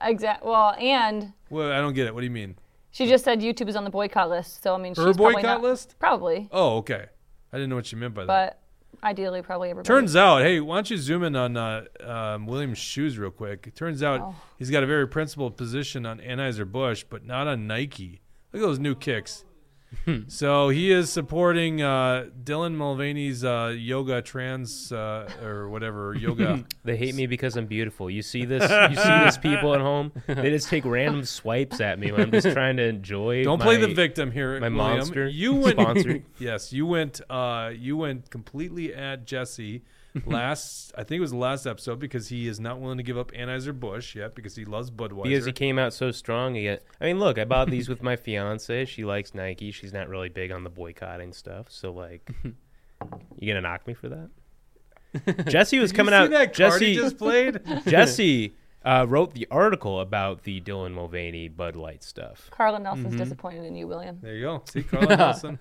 [0.00, 0.44] Exact.
[0.44, 2.14] Well, and Well, I don't get it.
[2.14, 2.56] What do you mean?
[2.90, 4.62] she just said YouTube is on the boycott list.
[4.62, 5.96] So I mean, Her she's probably boycott not- list?
[5.98, 7.06] Probably, Oh, okay.
[7.52, 8.58] I didn't know what you meant by that.
[8.98, 9.86] but ideally, probably everybody.
[9.86, 13.66] Turns out, hey, why don't you zoom in on uh, um, William's shoes real quick?
[13.66, 14.34] It turns out Oh.
[14.58, 18.20] he's got a very principled position on Anheuser Busch, but not on Nike.
[18.52, 19.44] Look at those new kicks.
[20.28, 26.64] So he is supporting uh, Dylan Mulvaney's uh, yoga trans uh, or whatever yoga.
[26.84, 28.08] they hate me because I'm beautiful.
[28.10, 28.62] You see this?
[28.90, 29.36] You see this?
[29.36, 32.84] People at home, they just take random swipes at me when I'm just trying to
[32.84, 33.42] enjoy.
[33.44, 34.98] Don't play the victim here, my William.
[34.98, 37.20] monster You went yes, you went.
[37.28, 39.82] Uh, you went completely at Jesse
[40.24, 40.92] last.
[40.96, 43.32] I think it was the last episode because he is not willing to give up
[43.32, 45.24] Anheuser Busch yet because he loves Budweiser.
[45.24, 46.54] Because he came out so strong.
[46.54, 48.84] He get, I mean, look, I bought these with my fiance.
[48.86, 49.70] She likes Nike.
[49.72, 51.66] She's not really big on the boycotting stuff.
[51.70, 52.30] So, like,
[53.38, 55.46] you gonna knock me for that?
[55.48, 56.30] Jesse was Did coming you see out.
[56.30, 57.60] that card he Jesse, just played.
[57.86, 62.48] Jesse uh, wrote the article about the Dylan Mulvaney Bud Light stuff.
[62.50, 63.16] Carla Nelson's Mm-hmm.
[63.18, 64.18] disappointed in you, William.
[64.22, 64.62] There you go.
[64.66, 65.58] See Carla Nelson.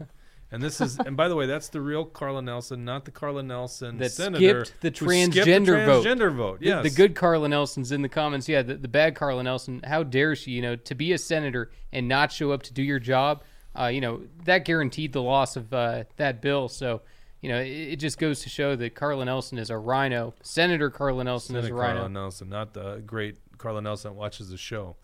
[0.55, 3.43] And this is, and by the way, that's the real Carla Nelson, not the Carla
[3.43, 6.05] Nelson That senator skipped the who skipped the transgender vote.
[6.05, 6.59] Transgender vote.
[6.61, 6.83] The- Yes.
[6.83, 8.47] The, good Carla Nelson's in the comments.
[8.47, 9.81] Yeah, the, the bad Carla Nelson.
[9.83, 10.51] How dare she?
[10.51, 13.43] You know, to be a senator and not show up to do your job.
[13.77, 16.69] Uh, you know that guaranteed the loss of uh, that bill.
[16.69, 17.01] So,
[17.41, 20.33] you know, it, it just goes to show that Carla Nelson is a rhino.
[20.41, 21.95] Senator Carla Nelson is a rhino.
[21.95, 24.95] Carla Nelson, not the great Carla Nelson that watches the show.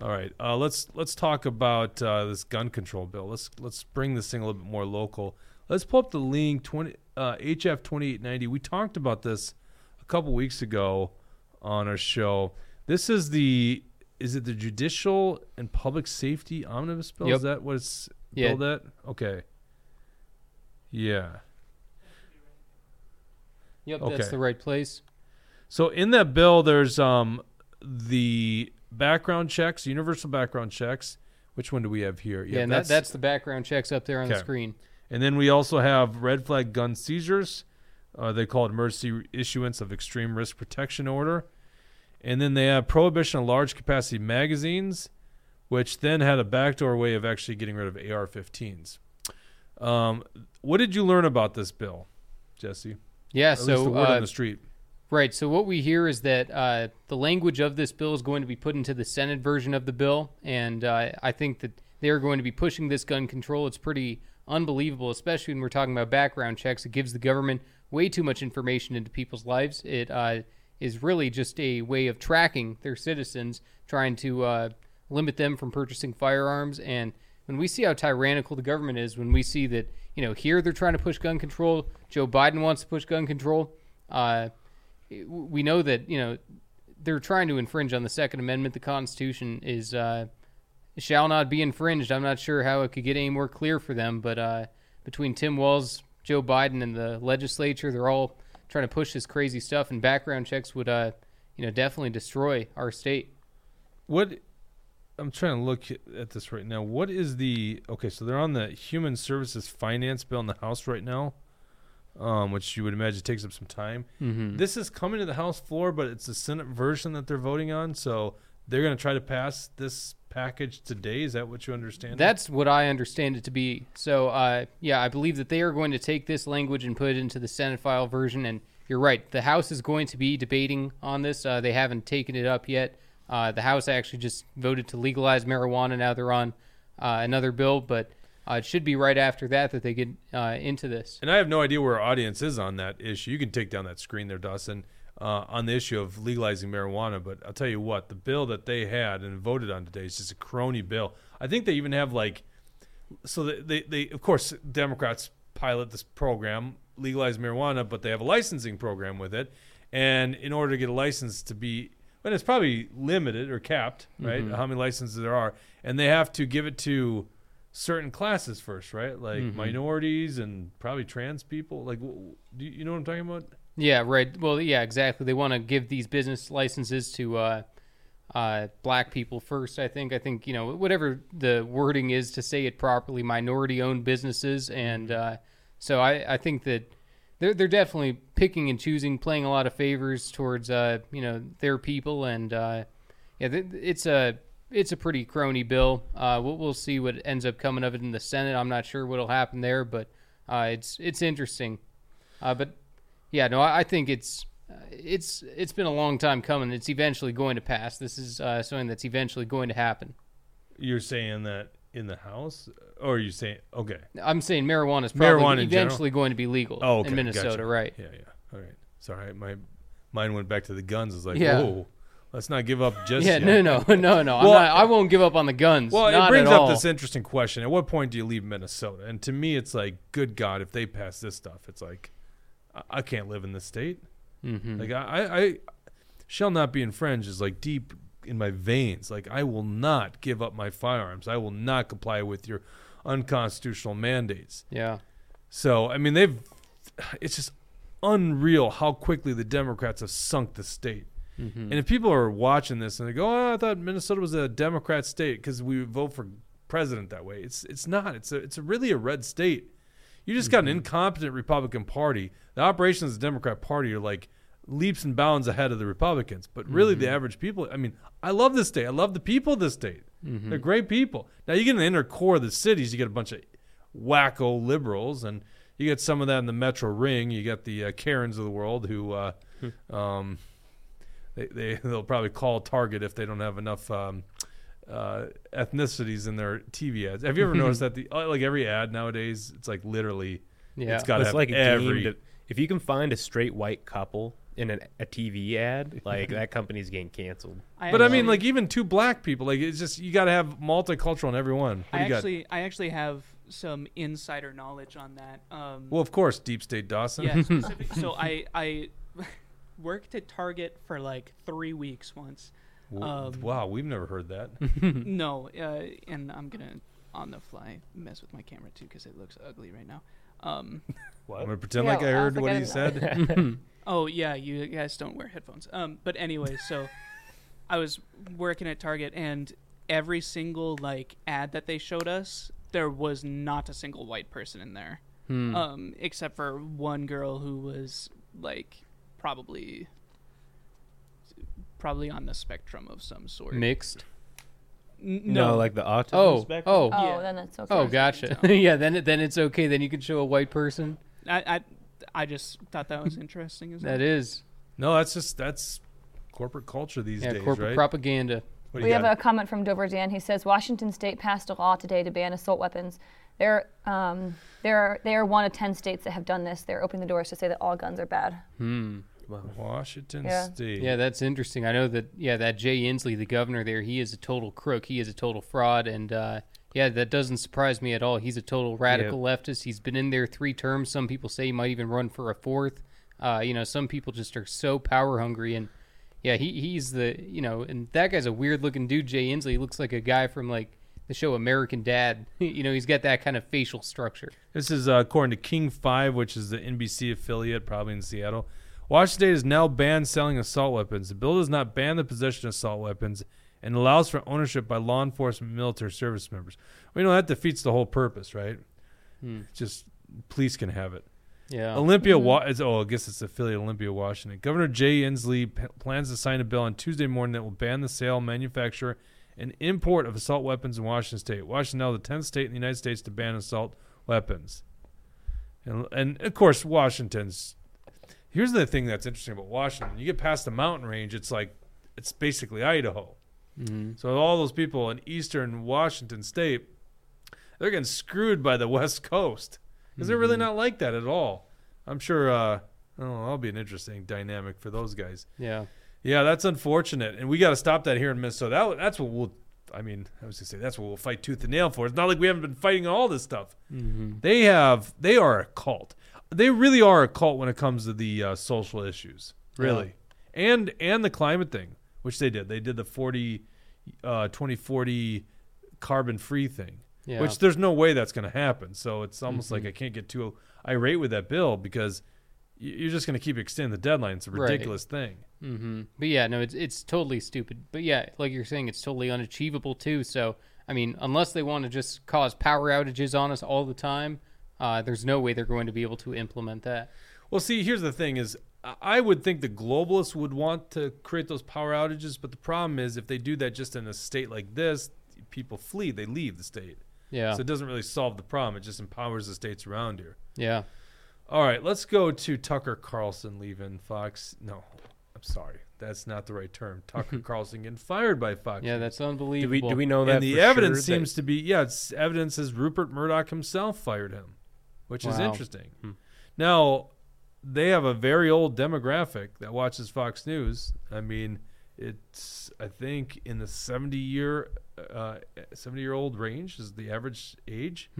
[0.00, 3.28] All right, uh, let's let's talk about uh, this gun control bill.
[3.28, 5.36] Let's let's bring this thing a little bit more local.
[5.68, 8.46] Let's pull up the link twenty uh, HF twenty eight ninety.
[8.46, 9.54] We talked about this
[10.00, 11.12] a couple weeks ago
[11.60, 12.52] on our show.
[12.86, 13.84] This is the
[14.18, 17.28] is it the judicial and public safety omnibus bill?
[17.28, 17.36] Yep.
[17.36, 18.48] Is that what it's Yeah.
[18.48, 18.82] billed at?
[19.08, 19.42] Okay.
[20.90, 21.36] Yeah.
[23.84, 24.16] Yep, Okay.
[24.16, 25.02] that's the right place.
[25.68, 27.42] So in that bill, there's um
[27.84, 31.18] the background checks, universal background checks.
[31.54, 32.44] Which one do we have here?
[32.44, 34.74] Yeah, and that, that's the background checks up there on the screen.
[35.10, 37.64] and then we also have red flag gun seizures.
[38.18, 41.46] Uh, they call it emergency issuance of extreme risk protection order.
[42.22, 45.08] And then they have prohibition of large capacity magazines,
[45.68, 48.98] which then had a backdoor way of actually getting rid of AR-15s.
[49.80, 50.22] Um,
[50.60, 52.06] what did you learn about this bill,
[52.56, 52.96] Jesse?
[53.32, 54.60] Yeah, so the word uh, on the street.
[55.12, 55.34] Right.
[55.34, 58.48] So what we hear is that uh, the language of this bill is going to
[58.48, 62.08] be put into the Senate version of the bill, and uh, I think that they
[62.08, 63.66] are going to be pushing this gun control.
[63.66, 66.86] It's pretty unbelievable, especially when we're talking about background checks.
[66.86, 69.82] It gives the government way too much information into people's lives.
[69.84, 70.44] It uh,
[70.80, 74.68] is really just a way of tracking their citizens, trying to uh,
[75.10, 76.80] limit them from purchasing firearms.
[76.80, 77.12] And
[77.44, 80.62] when we see how tyrannical the government is, when we see that, you know, here
[80.62, 83.76] they're trying to push gun control, Joe Biden wants to push gun control,
[84.08, 84.48] uh,
[85.26, 86.38] we know that, you know,
[87.02, 88.74] they're trying to infringe on the Second Amendment.
[88.74, 90.26] The Constitution is uh,
[90.98, 92.12] shall not be infringed.
[92.12, 94.66] I'm not sure how it could get any more clear for them, but uh,
[95.04, 98.36] between Tim Walz, Joe Biden, and the legislature, they're all
[98.68, 99.90] trying to push this crazy stuff.
[99.90, 101.12] And background checks would, uh,
[101.56, 103.34] you know, definitely destroy our state.
[104.06, 104.38] What
[105.18, 105.84] I'm trying to look
[106.16, 106.82] at this right now.
[106.82, 108.08] What is the okay?
[108.08, 111.34] So they're on the Human Services Finance Bill in the House right now,
[112.18, 114.04] um, which you would imagine takes up some time.
[114.20, 114.56] Mm-hmm.
[114.56, 117.72] This is coming to the House floor, but it's the Senate version that they're voting
[117.72, 117.94] on.
[117.94, 118.34] So
[118.68, 121.22] they're going to try to pass this package today.
[121.22, 122.18] Is that what you understand?
[122.18, 123.86] That's what I understand it to be.
[123.94, 127.10] So, uh, yeah, I believe that they are going to take this language and put
[127.10, 128.46] it into the Senate file version.
[128.46, 131.44] And you're right, the House is going to be debating on this.
[131.44, 132.98] Uh, they haven't taken it up yet.
[133.28, 135.96] Uh, the House actually just voted to legalize marijuana.
[135.96, 136.52] Now they're on
[136.98, 138.10] uh, another bill, but
[138.50, 141.18] uh, it should be right after that that they get uh, into this.
[141.22, 143.30] And I have no idea where our audience is on that issue.
[143.30, 144.84] You can take down that screen there, Dawson,
[145.20, 147.22] uh, on the issue of legalizing marijuana.
[147.22, 150.16] But I'll tell you what, the bill that they had and voted on today is
[150.16, 151.14] just a crony bill.
[151.40, 152.42] I think they even have like,
[153.24, 158.20] so they, they, they of course, Democrats pilot this program, legalize marijuana, but they have
[158.20, 159.52] a licensing program with it.
[159.92, 161.90] And in order to get a license to be,
[162.22, 164.42] but it's probably limited or capped, right?
[164.48, 165.54] How many licenses there are.
[165.84, 167.26] And they have to give it to
[167.72, 169.18] certain classes first, right?
[169.18, 171.84] Like minorities and probably trans people.
[171.84, 173.44] Like, do you, you know what I'm talking about?
[173.76, 174.38] Yeah, right.
[174.38, 175.24] Well, yeah, exactly.
[175.24, 177.62] They want to give these business licenses to uh,
[178.34, 179.78] uh, black people first.
[179.78, 180.12] I think.
[180.12, 183.22] I think you know whatever the wording is to say it properly.
[183.22, 185.36] Minority-owned businesses, and uh,
[185.78, 186.94] so I, I think that
[187.38, 191.42] they're they're definitely picking and choosing, playing a lot of favors towards uh, you know
[191.60, 192.84] their people, and uh,
[193.38, 194.38] yeah, it's a
[194.72, 196.04] it's a pretty crony bill.
[196.14, 198.54] Uh, we'll, we'll see what ends up coming of it in the Senate.
[198.54, 200.08] I'm not sure what'll happen there, but
[200.48, 201.78] uh, it's it's interesting.
[202.40, 202.76] Uh, but
[203.30, 206.70] yeah, no, I, I think it's uh, it's it's been a long time coming.
[206.72, 207.98] It's eventually going to pass.
[207.98, 210.14] This is uh, something that's eventually going to happen.
[210.78, 212.68] You're saying that in the House,
[213.00, 213.98] or are you saying okay?
[214.22, 217.48] I'm saying marijuana is probably Marijuana eventually going to be legal Oh, okay, in Minnesota,
[217.50, 217.66] gotcha.
[217.66, 217.94] right?
[217.98, 218.18] Yeah, yeah.
[218.52, 218.72] All right.
[219.00, 219.56] Sorry, my
[220.12, 221.14] mind went back to the guns.
[221.14, 221.60] It's like, Yeah.
[221.62, 221.86] whoa,
[222.32, 223.42] let's not give up just Yeah, yet.
[223.44, 224.36] no, no, no, no.
[224.38, 225.92] I'm Well, not, I won't give up on the guns.
[225.92, 226.68] Well, not it brings up all.
[226.68, 227.62] this interesting question.
[227.62, 229.04] At what point do you leave Minnesota?
[229.04, 232.10] And to me, it's like, good God, if they pass this stuff, it's like,
[232.90, 234.02] I, can't live in this state.
[234.44, 234.80] Mhm.
[234.80, 235.56] Like, I, I, I
[236.26, 237.92] shall not be infringed is like deep
[238.24, 239.10] in my veins.
[239.10, 241.28] Like, I will not give up my firearms.
[241.28, 242.62] I will not comply with your
[243.04, 244.64] unconstitutional mandates.
[244.70, 244.98] Yeah,
[245.50, 246.40] So, I mean, they've,
[247.20, 247.52] it's just
[248.02, 251.04] unreal how quickly the Democrats have sunk the state.
[251.38, 254.48] And if people are watching this and they go, "Oh, I thought Minnesota was a
[254.48, 256.28] Democrat state because we vote for
[256.68, 258.14] president that way," it's it's not.
[258.14, 259.70] It's a it's a really a red state.
[260.24, 262.30] You just got an incompetent Republican Party.
[262.54, 264.28] The operations of the Democrat Party are like
[264.66, 266.48] leaps and bounds ahead of the Republicans.
[266.52, 267.68] But really, the average people.
[267.72, 268.86] I mean, I love this state.
[268.86, 270.02] I love the people of this state.
[270.50, 271.28] They're great people.
[271.48, 273.40] Now you get in the inner core of the cities, you get a bunch of
[273.98, 275.42] wacko liberals, and
[275.78, 277.30] you get some of that in the metro ring.
[277.32, 279.32] You get the uh, Karens of the world who, uh,
[279.90, 280.38] um,
[281.34, 284.24] they, they they'll probably call Target if they don't have enough um,
[284.90, 287.22] uh, ethnicities in their TV ads.
[287.22, 290.42] Have you ever noticed that the uh, like every ad nowadays, it's like literally,
[290.76, 290.94] yeah.
[290.94, 292.02] it's got to It's have like every.
[292.02, 292.16] deemed,
[292.48, 296.50] if you can find a straight white couple in an, a TV ad, like that
[296.50, 297.60] company's getting canceled.
[297.80, 300.30] but I mean, actually- like even two black people, like it's just you got to
[300.32, 301.84] have multicultural in every one.
[301.90, 302.16] What I do you got?
[302.16, 305.40] actually, I actually have some insider knowledge on that.
[305.54, 307.24] Um, Well, of course, Deep State Dawson.
[307.24, 307.68] yeah,
[308.00, 308.88] so I, I
[309.82, 312.52] worked at Target for like three weeks once.
[313.00, 314.50] Um, wow, we've never heard that.
[315.06, 316.74] no, uh, and I'm gonna
[317.14, 320.02] on the fly mess with my camera too because it looks ugly right now.
[320.40, 320.82] Um,
[321.28, 323.58] I'm gonna pretend Yeah, like I I heard was what he said.
[323.86, 325.68] Oh yeah, you guys don't wear headphones.
[325.72, 326.88] Um, but anyway, so
[327.70, 327.98] I was
[328.36, 329.52] working at Target, and
[329.88, 334.60] every single like ad that they showed us, there was not a single white person
[334.60, 335.54] in there, Hmm.
[335.54, 338.81] um, except for one girl who was like
[339.22, 339.86] probably
[341.78, 343.54] probably on the spectrum of some sort.
[343.54, 344.04] mixed.
[345.02, 346.74] N- No, no, like the autism Oh, spectrum.
[346.74, 347.22] oh, Oh, Yeah.
[347.22, 347.74] then it's okay.
[347.74, 348.38] oh, gotcha.
[348.54, 349.66] yeah, then it, then it's okay.
[349.66, 350.98] Then you can show a white person.
[351.26, 351.60] I, I
[352.14, 353.92] I just thought that was interesting as well.
[353.92, 354.42] That is,
[354.76, 355.80] no, that's just that's
[356.32, 357.74] corporate culture these yeah, days, corporate right?
[357.76, 358.42] propaganda.
[358.72, 359.12] We you have got?
[359.18, 360.10] a comment from Dover Dan.
[360.10, 362.98] He says Washington State passed a law today to ban assault weapons.
[363.38, 366.62] They're um, they're they are one of ten states that have done this.
[366.62, 368.36] They're opening the doors to say that all guns are bad.
[368.58, 369.00] Hmm.
[369.56, 370.44] Washington Yeah.
[370.44, 370.82] State.
[370.82, 371.64] Yeah, that's interesting.
[371.64, 372.10] I know that.
[372.16, 374.86] Yeah, that Jay Inslee, the governor there, he is a total crook.
[374.86, 376.40] He is a total fraud, and uh,
[376.74, 378.18] yeah, that doesn't surprise me at all.
[378.18, 379.64] He's a total radical leftist.
[379.64, 380.90] He's been in there three terms.
[380.90, 382.82] Some people say he might even run for a fourth.
[383.20, 385.68] Uh, you know, some people just are so power hungry, and
[386.22, 389.06] yeah, he he's the you know, and that guy's a weird looking dude.
[389.06, 392.26] Jay Inslee he looks like a guy from like the show American Dad.
[392.38, 394.30] you know, he's got that kind of facial structure.
[394.52, 398.48] This is uh, according to King 5, which is the NBC affiliate, probably in Seattle.
[398.92, 401.08] Washington State has now banned selling assault weapons.
[401.08, 403.24] The bill does not ban the possession of assault weapons
[403.62, 406.58] and allows for ownership by law enforcement and military service members.
[406.92, 408.58] We know that defeats the whole purpose, right?
[409.22, 409.40] Hmm.
[409.54, 409.86] Just
[410.28, 411.06] police can have it.
[411.48, 411.74] Yeah.
[411.74, 412.24] Olympia, hmm.
[412.24, 414.40] Wa- oh, I guess it's affiliate Olympia, Washington.
[414.42, 417.80] Governor Jay Inslee p- plans to sign a bill on Tuesday morning that will ban
[417.80, 418.98] the sale, manufacture,
[419.38, 421.46] and import of assault weapons in Washington State.
[421.46, 423.74] Washington now the tenth state in the United States to ban assault
[424.06, 424.64] weapons,
[425.64, 427.56] and and of course Washington's.
[428.32, 431.54] Here's the thing that's interesting about Washington: you get past the mountain range, it's like
[431.96, 433.14] it's basically Idaho.
[433.60, 433.92] Mm-hmm.
[433.96, 436.64] So all those people in eastern Washington State,
[437.58, 439.58] they're getting screwed by the West Coast
[439.94, 440.40] because they're really mm-hmm.
[440.40, 441.48] not like that at all.
[441.86, 442.30] I'm sure.
[442.30, 442.60] Uh,
[442.98, 445.26] oh, that'll be an interesting dynamic for those guys.
[445.38, 445.66] yeah.
[446.04, 448.50] Yeah, that's unfortunate, and we got to stop that here in Minnesota.
[448.50, 449.32] That, that's what we'll.
[449.72, 451.86] I mean, I was gonna say that's what we'll fight tooth and nail for.
[451.86, 453.56] It's not like we haven't been fighting all this stuff.
[453.72, 454.18] Mm-hmm.
[454.20, 454.92] They have.
[455.00, 455.94] They are a cult.
[456.32, 459.94] They really are a cult when it comes to the uh, social issues, really,
[460.34, 462.48] and and the climate thing, which they did.
[462.48, 463.42] They did the 40,
[464.04, 465.26] uh, 2040
[465.80, 467.20] carbon free thing, Yeah.
[467.20, 468.74] which there's no way that's going to happen.
[468.74, 472.02] So it's almost like I can't get too irate with that bill because
[472.58, 474.18] you're just going to keep extending the deadline.
[474.18, 474.50] It's a Right.
[474.50, 475.16] ridiculous thing.
[475.40, 477.64] hmm But yeah, no, it's it's totally stupid.
[477.72, 480.04] But yeah, like you're saying, it's totally unachievable too.
[480.04, 480.36] So
[480.68, 484.20] I mean, unless they want to just cause power outages on us all the time,
[484.60, 486.90] uh, there's no way they're going to be able to implement that.
[487.30, 490.90] Well, see, here's the thing: is I- I would think the globalists would want to
[491.02, 493.94] create those power outages, but the problem is if they do that just in a
[493.94, 494.90] state like this,
[495.30, 496.78] people flee, they leave the state.
[497.10, 500.16] Yeah, So it doesn't really solve the problem; it just empowers the states around here.
[500.36, 500.62] yeah,
[501.28, 504.34] All right, let's go to Tucker Carlson leaving Fox.
[504.40, 504.64] No,
[505.14, 506.82] I'm sorry, that's not the right term.
[506.86, 508.64] Tucker Carlson getting fired by Fox.
[508.64, 508.74] yeah.
[508.74, 508.80] News.
[508.80, 509.50] That's Do unbelievable.
[509.50, 510.16] we do we know that?
[510.16, 513.28] and the for evidence sure that- seems to be yeah, it's evidence says Rupert Murdoch
[513.30, 514.36] himself fired him,
[514.92, 515.30] which is Wow.
[515.30, 515.70] interesting.
[516.38, 516.90] Now
[517.44, 520.72] they have a very old demographic that watches Fox News.
[520.90, 521.40] I mean,
[521.76, 524.50] it's I think in the seventy year
[524.90, 525.16] uh,
[525.54, 527.90] seventy year old range is the average age.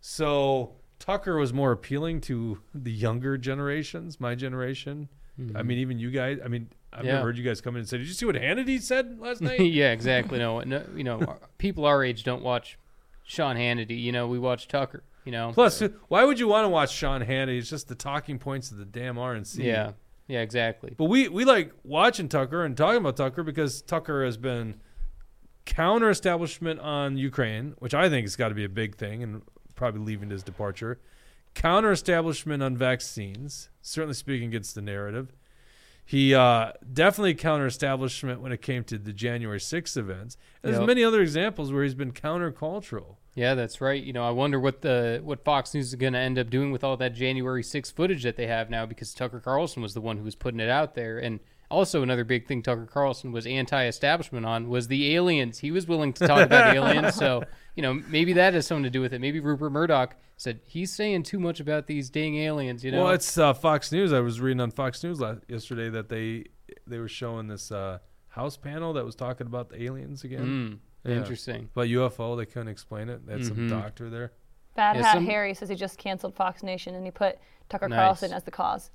[0.00, 5.08] So Tucker was more appealing to the younger generations, my generation.
[5.56, 6.38] I mean, even you guys.
[6.44, 7.12] I mean, I've Yeah.
[7.14, 9.40] never heard you guys come in and say, "Did you see what Hannity said last
[9.48, 10.38] night?" yeah, exactly.
[10.38, 12.78] No, no, you know, people our age don't watch
[13.24, 14.00] Sean Hannity.
[14.00, 15.02] You know, we watch Tucker.
[15.24, 17.58] You know, Plus, why would you want to watch Sean Hannity?
[17.58, 19.62] It's just the talking points of the damn RNC.
[19.62, 19.92] yeah,
[20.26, 20.94] yeah, exactly.
[20.96, 24.80] But we, we like watching Tucker and talking about Tucker because Tucker has been
[25.64, 29.42] counter establishment on Ukraine, which I think has got to be a big thing and
[29.76, 31.00] probably leaving his departure.
[31.54, 35.32] Counter establishment on vaccines, certainly speaking against the narrative.
[36.04, 40.36] He uh, definitely counter establishment when it came to the January 6th events.
[40.60, 40.86] There's Yep.
[40.86, 43.16] many other examples where he's been countercultural.
[43.34, 44.02] Yeah, that's right.
[44.02, 46.70] You know, I wonder what the what Fox News is going to end up doing
[46.70, 50.02] with all that January 6th footage that they have now because Tucker Carlson was the
[50.02, 53.46] one who was putting it out there and also another big thing Tucker Carlson was
[53.46, 55.60] anti-establishment on was the aliens.
[55.60, 58.90] He was willing to talk about aliens, so you know maybe that has something to
[58.90, 59.20] do with it.
[59.20, 62.84] Maybe Rupert Murdoch said he's saying too much about these dang aliens.
[62.84, 64.12] You know, Well, it's uh, Fox News.
[64.12, 66.46] I was reading on Fox News last, yesterday that they
[66.86, 70.80] they were showing this uh, house panel that was talking about the aliens again.
[71.04, 71.16] Mm, Yeah.
[71.18, 71.68] interesting.
[71.74, 73.26] But UFO, they couldn't explain it.
[73.26, 73.70] They had some Mhm.
[73.70, 74.32] doctor there.
[74.74, 77.88] Bad Yeah, Hat some- Harry says he just canceled Fox Nation and he put Tucker
[77.88, 77.96] Nice.
[77.98, 78.90] Carlson as the cause.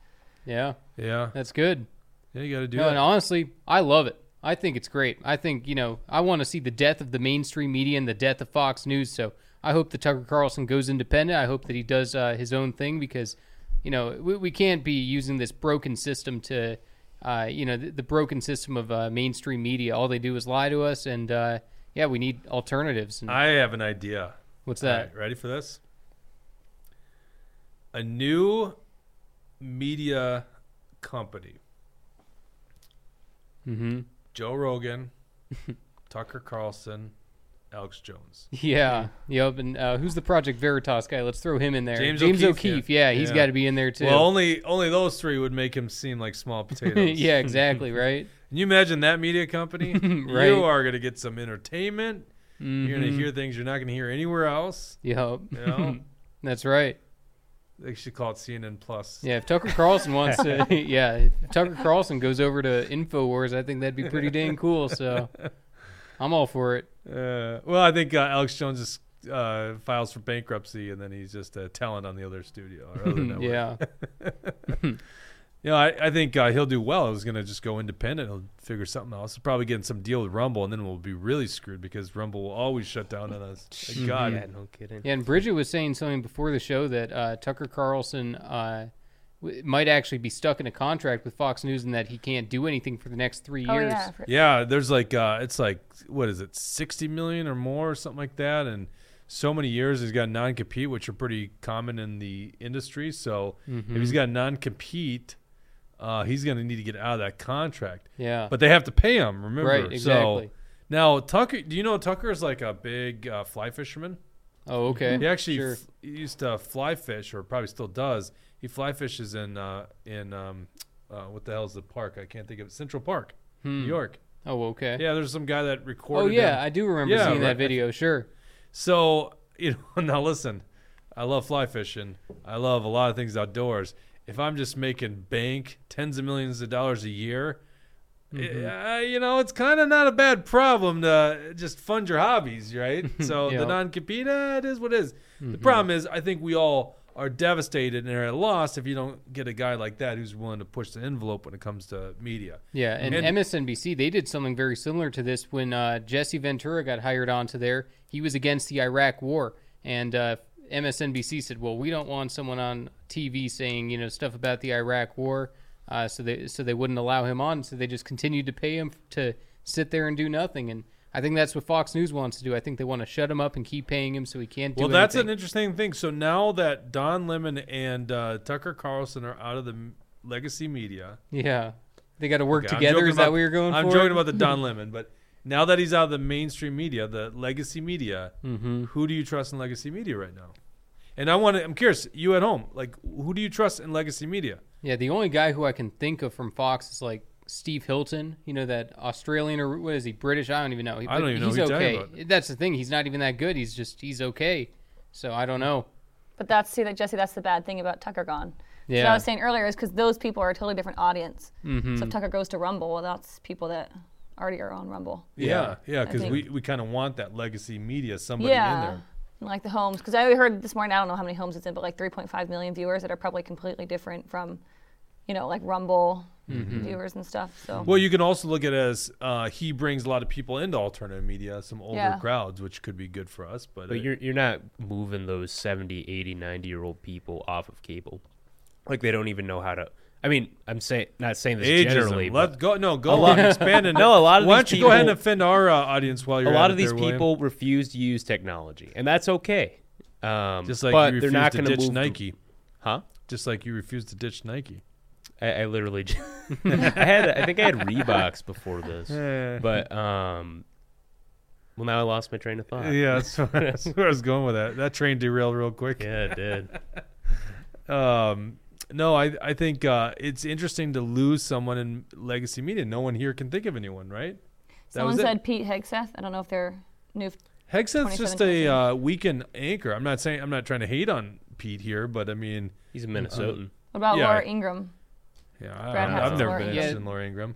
[0.46, 1.86] Yeah, Yeah, that's good.
[2.34, 2.90] yeah, you got to do No, that.
[2.92, 4.20] and honestly, I love it.
[4.44, 5.18] I think it's great.
[5.24, 8.08] I think, you know, I want to see the death of the mainstream media and
[8.08, 9.12] the death of Fox News.
[9.12, 9.34] So
[9.64, 11.38] I hope that Tucker Carlson goes independent.
[11.38, 13.36] I hope that he does uh, his own thing because,
[13.84, 16.78] you know, we, we can't be using this broken system to,
[17.24, 19.98] uh, you know, the, the broken system of uh, mainstream media.
[19.98, 21.06] All they do is lie to us.
[21.06, 21.60] And, uh,
[21.96, 23.22] yeah, we need alternatives.
[23.22, 24.36] And I have an idea.
[24.66, 25.08] what's that?
[25.08, 25.80] right, ready for this?
[27.94, 28.76] A new
[29.60, 30.46] media
[31.02, 31.56] company.
[33.68, 34.02] Mm-hmm.
[34.38, 35.10] Joe Rogan,
[36.10, 37.10] Tucker Carlson,
[37.74, 38.48] Alex Jones.
[38.52, 39.08] Yeah.
[39.28, 39.58] Yep.
[39.58, 41.24] And uh, who's the Project Veritas guy?
[41.24, 41.98] Let's throw him in there.
[41.98, 42.90] James James O'Keefe, O'Keefe.
[42.92, 43.10] yeah.
[43.10, 43.36] Yeah, he's Yeah.
[43.36, 44.06] got to be in there too.
[44.06, 47.20] Well, only only those three would make him seem like small potatoes.
[47.20, 47.92] yeah, exactly.
[47.98, 48.28] Right.
[48.50, 49.94] Can you imagine that media company?
[49.94, 50.48] Right.
[50.50, 52.26] You are going to get some entertainment.
[52.60, 53.16] You're gonna Mhm.
[53.18, 54.98] hear things you're not gonna hear anywhere else.
[55.04, 55.40] Yep.
[55.52, 55.98] You know,
[56.44, 57.00] That's right.
[57.80, 59.20] They should call it CNN Plus.
[59.24, 63.64] Yeah, if Tucker Carlson wants to, yeah, if Tucker Carlson goes over to Infowars, I
[63.64, 64.90] think that'd be pretty dang cool.
[64.90, 65.30] So
[66.20, 66.86] I'm all for it.
[67.08, 71.32] Uh, well, I think uh, Alex Jones just uh, files for bankruptcy, and then he's
[71.32, 73.88] just a talent on the other studio or other network.
[74.84, 74.92] yeah.
[75.64, 77.12] You know, I, I think uh, he'll do well.
[77.12, 78.30] He's going to just go independent.
[78.30, 79.36] He'll figure something else.
[79.36, 82.16] He'll probably get in some deal with Rumble, and then we'll be really screwed because
[82.16, 83.68] Rumble will always shut down on us.
[83.72, 84.34] Thank God.
[84.34, 85.02] Yeah, no kidding.
[85.04, 88.90] Yeah, and Bridget was saying something before the show that uh, Tucker Carlson uh,
[89.42, 92.48] w- might actually be stuck in a contract with Fox News and that he can't
[92.50, 93.92] do anything for the next three Oh years.
[93.92, 94.12] yeah.
[94.28, 98.20] Yeah, there's like uh, it's like what is it, sixty million or more, or something
[98.20, 98.88] like that, and
[99.28, 103.12] so many years he's got non-compete, which are pretty common in the industry.
[103.12, 105.36] So if he's got non-compete,
[106.00, 108.10] uh, he's going to need to get out of that contract.
[108.18, 108.48] Yeah.
[108.50, 109.44] But they have to pay him.
[109.44, 110.46] Remember, right, exactly.
[110.48, 110.52] So
[110.90, 114.18] now Tucker, do you know Tucker is like a big uh, fly fisherman?
[114.68, 115.18] oh, okay.
[115.18, 115.74] He actually Sure.
[115.74, 118.32] f- he used to fly fish, or probably still does.
[118.60, 120.68] He fly fishes in uh, in um,
[121.10, 122.18] uh, what the hell is the park?
[122.22, 122.72] I can't think of it.
[122.74, 123.34] Central Park,
[123.64, 124.20] New York.
[124.46, 124.98] Oh, okay.
[125.00, 126.26] Yeah, there's some guy that recorded.
[126.26, 126.58] oh, yeah.
[126.60, 126.66] him.
[126.66, 127.48] I do remember Yeah, seeing right.
[127.48, 127.92] that video.
[127.92, 128.28] Sure.
[128.72, 130.64] So you know, now listen,
[131.16, 132.16] I love fly fishing.
[132.46, 133.94] I love a lot of things outdoors.
[134.28, 137.62] If I'm just making bank tens of millions of dollars a year,
[138.36, 138.38] uh,
[139.00, 143.06] you know, it's kind of not a bad problem to just fund your hobbies, right?
[143.24, 143.60] So Yeah.
[143.60, 145.14] the non-compete, eh, it is what it is.
[145.40, 148.86] The problem is, I think we all are devastated and are at a loss if
[148.86, 151.62] you don't get a guy like that who's willing to push the envelope when it
[151.62, 152.60] comes to media.
[152.74, 156.84] Yeah, and, And- MSNBC they did something very similar to this when uh, Jesse Ventura
[156.84, 157.88] got hired onto there.
[158.06, 159.56] He was against the Iraq War,
[159.86, 160.36] and uh,
[160.72, 164.74] MSNBC said, "Well, we don't want someone on TV saying you know stuff about the
[164.74, 165.52] Iraq War."
[165.90, 167.64] Uh, so they so they wouldn't allow him on.
[167.64, 170.70] So they just continued to pay him to sit there and do nothing.
[170.70, 172.54] And I think that's what Fox News wants to do.
[172.56, 174.76] I think they want to shut him up and keep paying him so he can't
[174.76, 174.92] do anything.
[174.94, 175.94] Well, that's an interesting thing.
[175.94, 179.76] So now that Don Lemon and uh, Tucker Carlson are out of the
[180.24, 181.72] legacy media, yeah.
[182.20, 183.08] They got to work Okay, together.
[183.08, 183.92] Is that about- what you're going I'm for?
[183.94, 185.12] joking about the Don Lemon, but
[185.48, 188.84] now that he's out of the mainstream media, the legacy media, Mm-hmm.
[188.86, 190.52] who do you trust in legacy media right now?
[191.16, 191.64] And I want to.
[191.64, 192.08] I'm curious.
[192.14, 194.60] You at home, like, who do you trust in legacy media?
[194.84, 198.36] Yeah, the only guy who I can think of from Fox is like Steve Hilton.
[198.46, 200.50] You know that Australian or what is he British?
[200.52, 200.98] I don't even know.
[201.08, 201.96] I don't even know He's okay.
[201.98, 202.28] about.
[202.28, 202.76] That's the thing.
[202.76, 203.56] He's not even that good.
[203.56, 204.70] He's just he's okay.
[205.12, 205.86] So I don't know.
[206.38, 207.18] But that's see that Jesse.
[207.18, 208.54] That's the bad thing about Tucker gone.
[208.88, 209.10] So Yeah.
[209.10, 211.52] I was saying earlier is because those people are a totally different audience.
[211.66, 211.96] Mm-hmm.
[211.98, 213.92] So if Tucker goes to Rumble, well, that's people that
[214.38, 215.26] already are on Rumble.
[215.36, 219.04] Yeah, yeah, because think- we, we kind of want that legacy media, somebody in there.
[219.40, 220.94] And like the homes, because I heard this morning.
[220.96, 223.16] I don't know how many homes it's in, but like 3.5 million viewers that are
[223.16, 224.58] probably completely different from,
[225.28, 227.52] you know, like Rumble viewers and stuff.
[227.68, 230.30] So Well, you can also look at it as uh, he brings a lot of
[230.30, 232.18] people into alternative media, some older Yeah.
[232.20, 233.66] crowds, which could be good for us.
[233.68, 237.68] But, But uh, you're you're not moving those 70, 80, 90 year old people off
[237.70, 238.22] of cable.
[238.88, 239.90] Like they don't even know how to.
[240.24, 241.92] I mean, I'm saying not saying this ageism.
[241.94, 242.76] generally, Let's go.
[242.76, 243.94] No, go A lot- on, expand it.
[243.94, 246.26] No, a lot of Why these don't you go ahead and offend our uh, audience
[246.26, 247.14] while you're a at lot it of these there, William?
[247.16, 249.80] people refuse to use technology, and that's okay.
[250.24, 252.34] Um, just like but you they're not going to ditch move Nike,
[252.80, 253.02] huh?
[253.28, 254.82] just like you refuse to ditch Nike.
[255.40, 256.18] I, I literally, j-
[256.66, 256.70] I
[257.06, 259.10] had, I think I had Reeboks before this,
[259.62, 260.66] but um,
[261.78, 262.92] well, now I lost my train of thought.
[262.92, 264.78] Yeah, that's where, that's where I was going with that.
[264.78, 266.02] That train derailed real quick.
[266.02, 266.70] Yeah, it did.
[267.94, 268.58] Um,
[268.92, 272.86] no, I I think uh, it's interesting to lose someone in legacy media.
[272.86, 274.38] No one here can think of anyone, right?
[274.68, 275.24] That someone was it.
[275.24, 276.10] said Pete Hegseth.
[276.16, 276.76] I don't know if they're
[277.14, 277.32] new.
[277.74, 279.92] Hegseth's just a uh, weekend anchor.
[279.92, 283.04] I'm not saying I'm not trying to hate on Pete here, but I mean, He's
[283.04, 283.70] a Minnesotan.
[283.92, 284.28] What about Yeah.
[284.28, 284.92] Laura Ingraham?
[285.60, 286.98] yeah, I, I've never Laura been interested Yeah.
[286.98, 287.56] in Laura Ingraham.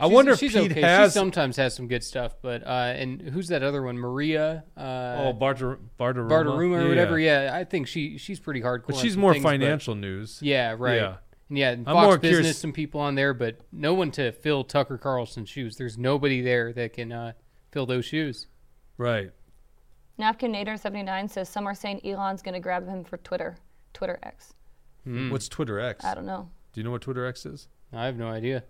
[0.00, 0.80] I She's- wonder if she's Pete okay.
[0.80, 1.12] has.
[1.12, 3.98] She sometimes has some good stuff, but uh, and who's that other one?
[3.98, 4.62] Maria.
[4.76, 4.80] Uh,
[5.18, 7.18] oh, Barter, Barteruma, Barteruma or whatever.
[7.18, 8.86] Yeah, I think she she's pretty hardcore.
[8.88, 10.38] but she's more things, but- financial news.
[10.40, 10.96] Yeah, right.
[10.96, 11.16] Yeah.
[11.48, 14.10] And yeah, and I'm Fox more Business, curious- some people on there, but no one
[14.12, 15.76] to fill Tucker Carlson's shoes.
[15.76, 17.32] There's nobody there that can uh,
[17.72, 18.46] fill those shoes.
[18.98, 19.30] Right.
[20.18, 23.56] Napkin Nader 79 says some are saying Elon's going to grab him for Twitter.
[23.94, 24.52] Twitter X.
[25.04, 25.30] Hmm.
[25.30, 26.04] What's Twitter X?
[26.04, 26.50] I don't know.
[26.72, 27.68] Do you know what Twitter X is?
[27.92, 28.64] I have no idea.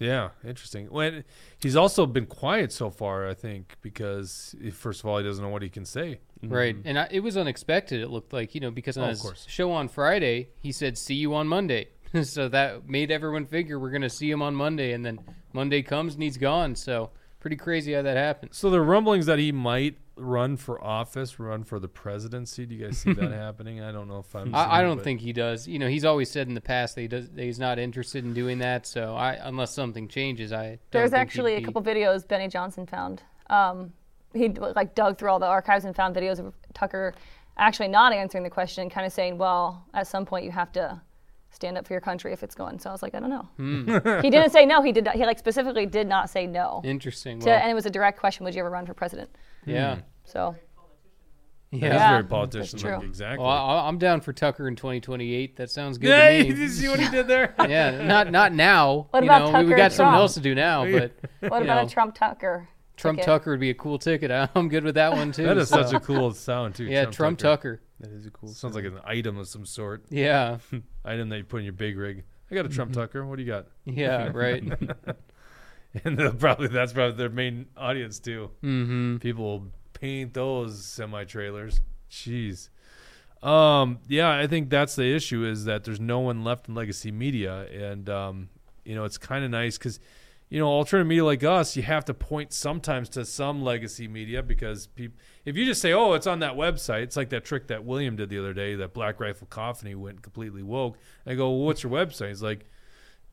[0.00, 0.86] Yeah, interesting.
[0.86, 1.24] When
[1.62, 5.50] he's also been quiet so far, I think, because first of all, he doesn't know
[5.50, 6.18] what he can say.
[6.42, 6.54] Mm-hmm.
[6.54, 8.00] Right, and I, it was unexpected.
[8.00, 9.46] It looked like you know because oh, on Oh, his course.
[9.48, 11.88] show on Friday he said "See you on Monday,"
[12.22, 15.20] so that made everyone figure we're going to see him on Monday, and then
[15.52, 16.74] Monday comes and he's gone.
[16.76, 18.54] So pretty crazy how that happened.
[18.54, 22.66] So the rumblings that he might run for office, run for the presidency.
[22.66, 23.80] Do you guys see that happening?
[23.80, 24.54] I don't know if I'm.
[24.54, 25.66] I, I don't but- think he does.
[25.66, 27.28] You know, he's always said in the past that he does.
[27.30, 28.86] That he's not interested in doing that.
[28.86, 30.66] So I, unless something changes, I.
[30.68, 33.22] Don't There's think he'd actually a be- couple videos Benny Johnson found.
[33.48, 33.92] Um,
[34.32, 37.14] he like dug through all the archives and found videos of Tucker
[37.56, 41.00] actually not answering the question, kind of saying, "Well, at some point you have to
[41.52, 43.48] stand up for your country if it's going." So I was like, I don't know.
[43.56, 44.20] Hmm.
[44.22, 44.82] he didn't say no.
[44.82, 45.04] He did.
[45.06, 46.80] Not, he like specifically did not say no.
[46.84, 47.40] Interesting.
[47.40, 49.30] To, Well, and it was a direct question: Would you ever run for president?
[49.66, 49.98] yeah.
[50.24, 50.54] So
[51.72, 51.92] That's Yeah.
[51.92, 53.44] Yeah, very politician like exactly.
[53.44, 55.56] Well, I, I'm down for Tucker in 2028.
[55.56, 56.60] That sounds good yeah, to me.
[56.60, 57.54] you see what he did there?
[57.68, 59.06] yeah, not not now.
[59.10, 60.20] What you about know, we- we got and something Trump?
[60.20, 61.12] else to do now, but
[61.50, 62.68] what about know, a Trump Tucker?
[62.96, 63.26] Trump ticket?
[63.26, 64.30] Tucker would be a cool ticket.
[64.54, 65.44] I'm good with that one too.
[65.44, 66.84] That is so- such a cool sound too.
[66.84, 67.80] yeah, Trump, Tucker.
[68.00, 68.48] That is a cool.
[68.48, 70.04] Sounds like an item of some sort.
[70.10, 70.58] Yeah,
[71.04, 72.24] Item that you put in your big rig.
[72.50, 73.24] I got a Trump Tucker.
[73.24, 73.66] What do you got?
[73.84, 74.64] yeah, right.
[76.04, 78.50] And they'll probably that's probably their main audience too.
[78.62, 79.16] mm-hmm.
[79.16, 79.66] People will
[80.00, 81.80] paint those semi trailers.
[82.10, 82.68] Jeez.
[83.42, 87.10] Um, yeah, I think that's the issue is that there's no one left in legacy
[87.10, 88.48] media, and um,
[88.84, 89.98] you know it's kind of nice because
[90.50, 94.42] you know alternative media like us, you have to point sometimes to some legacy media
[94.42, 94.88] because.
[95.42, 98.14] If you just say, "Oh, it's on that website," it's like that trick that William
[98.14, 98.74] did the other day.
[98.74, 100.98] That Black Rifle Coffee went completely woke.
[101.24, 102.66] I go, well, "What's your website?" He's like,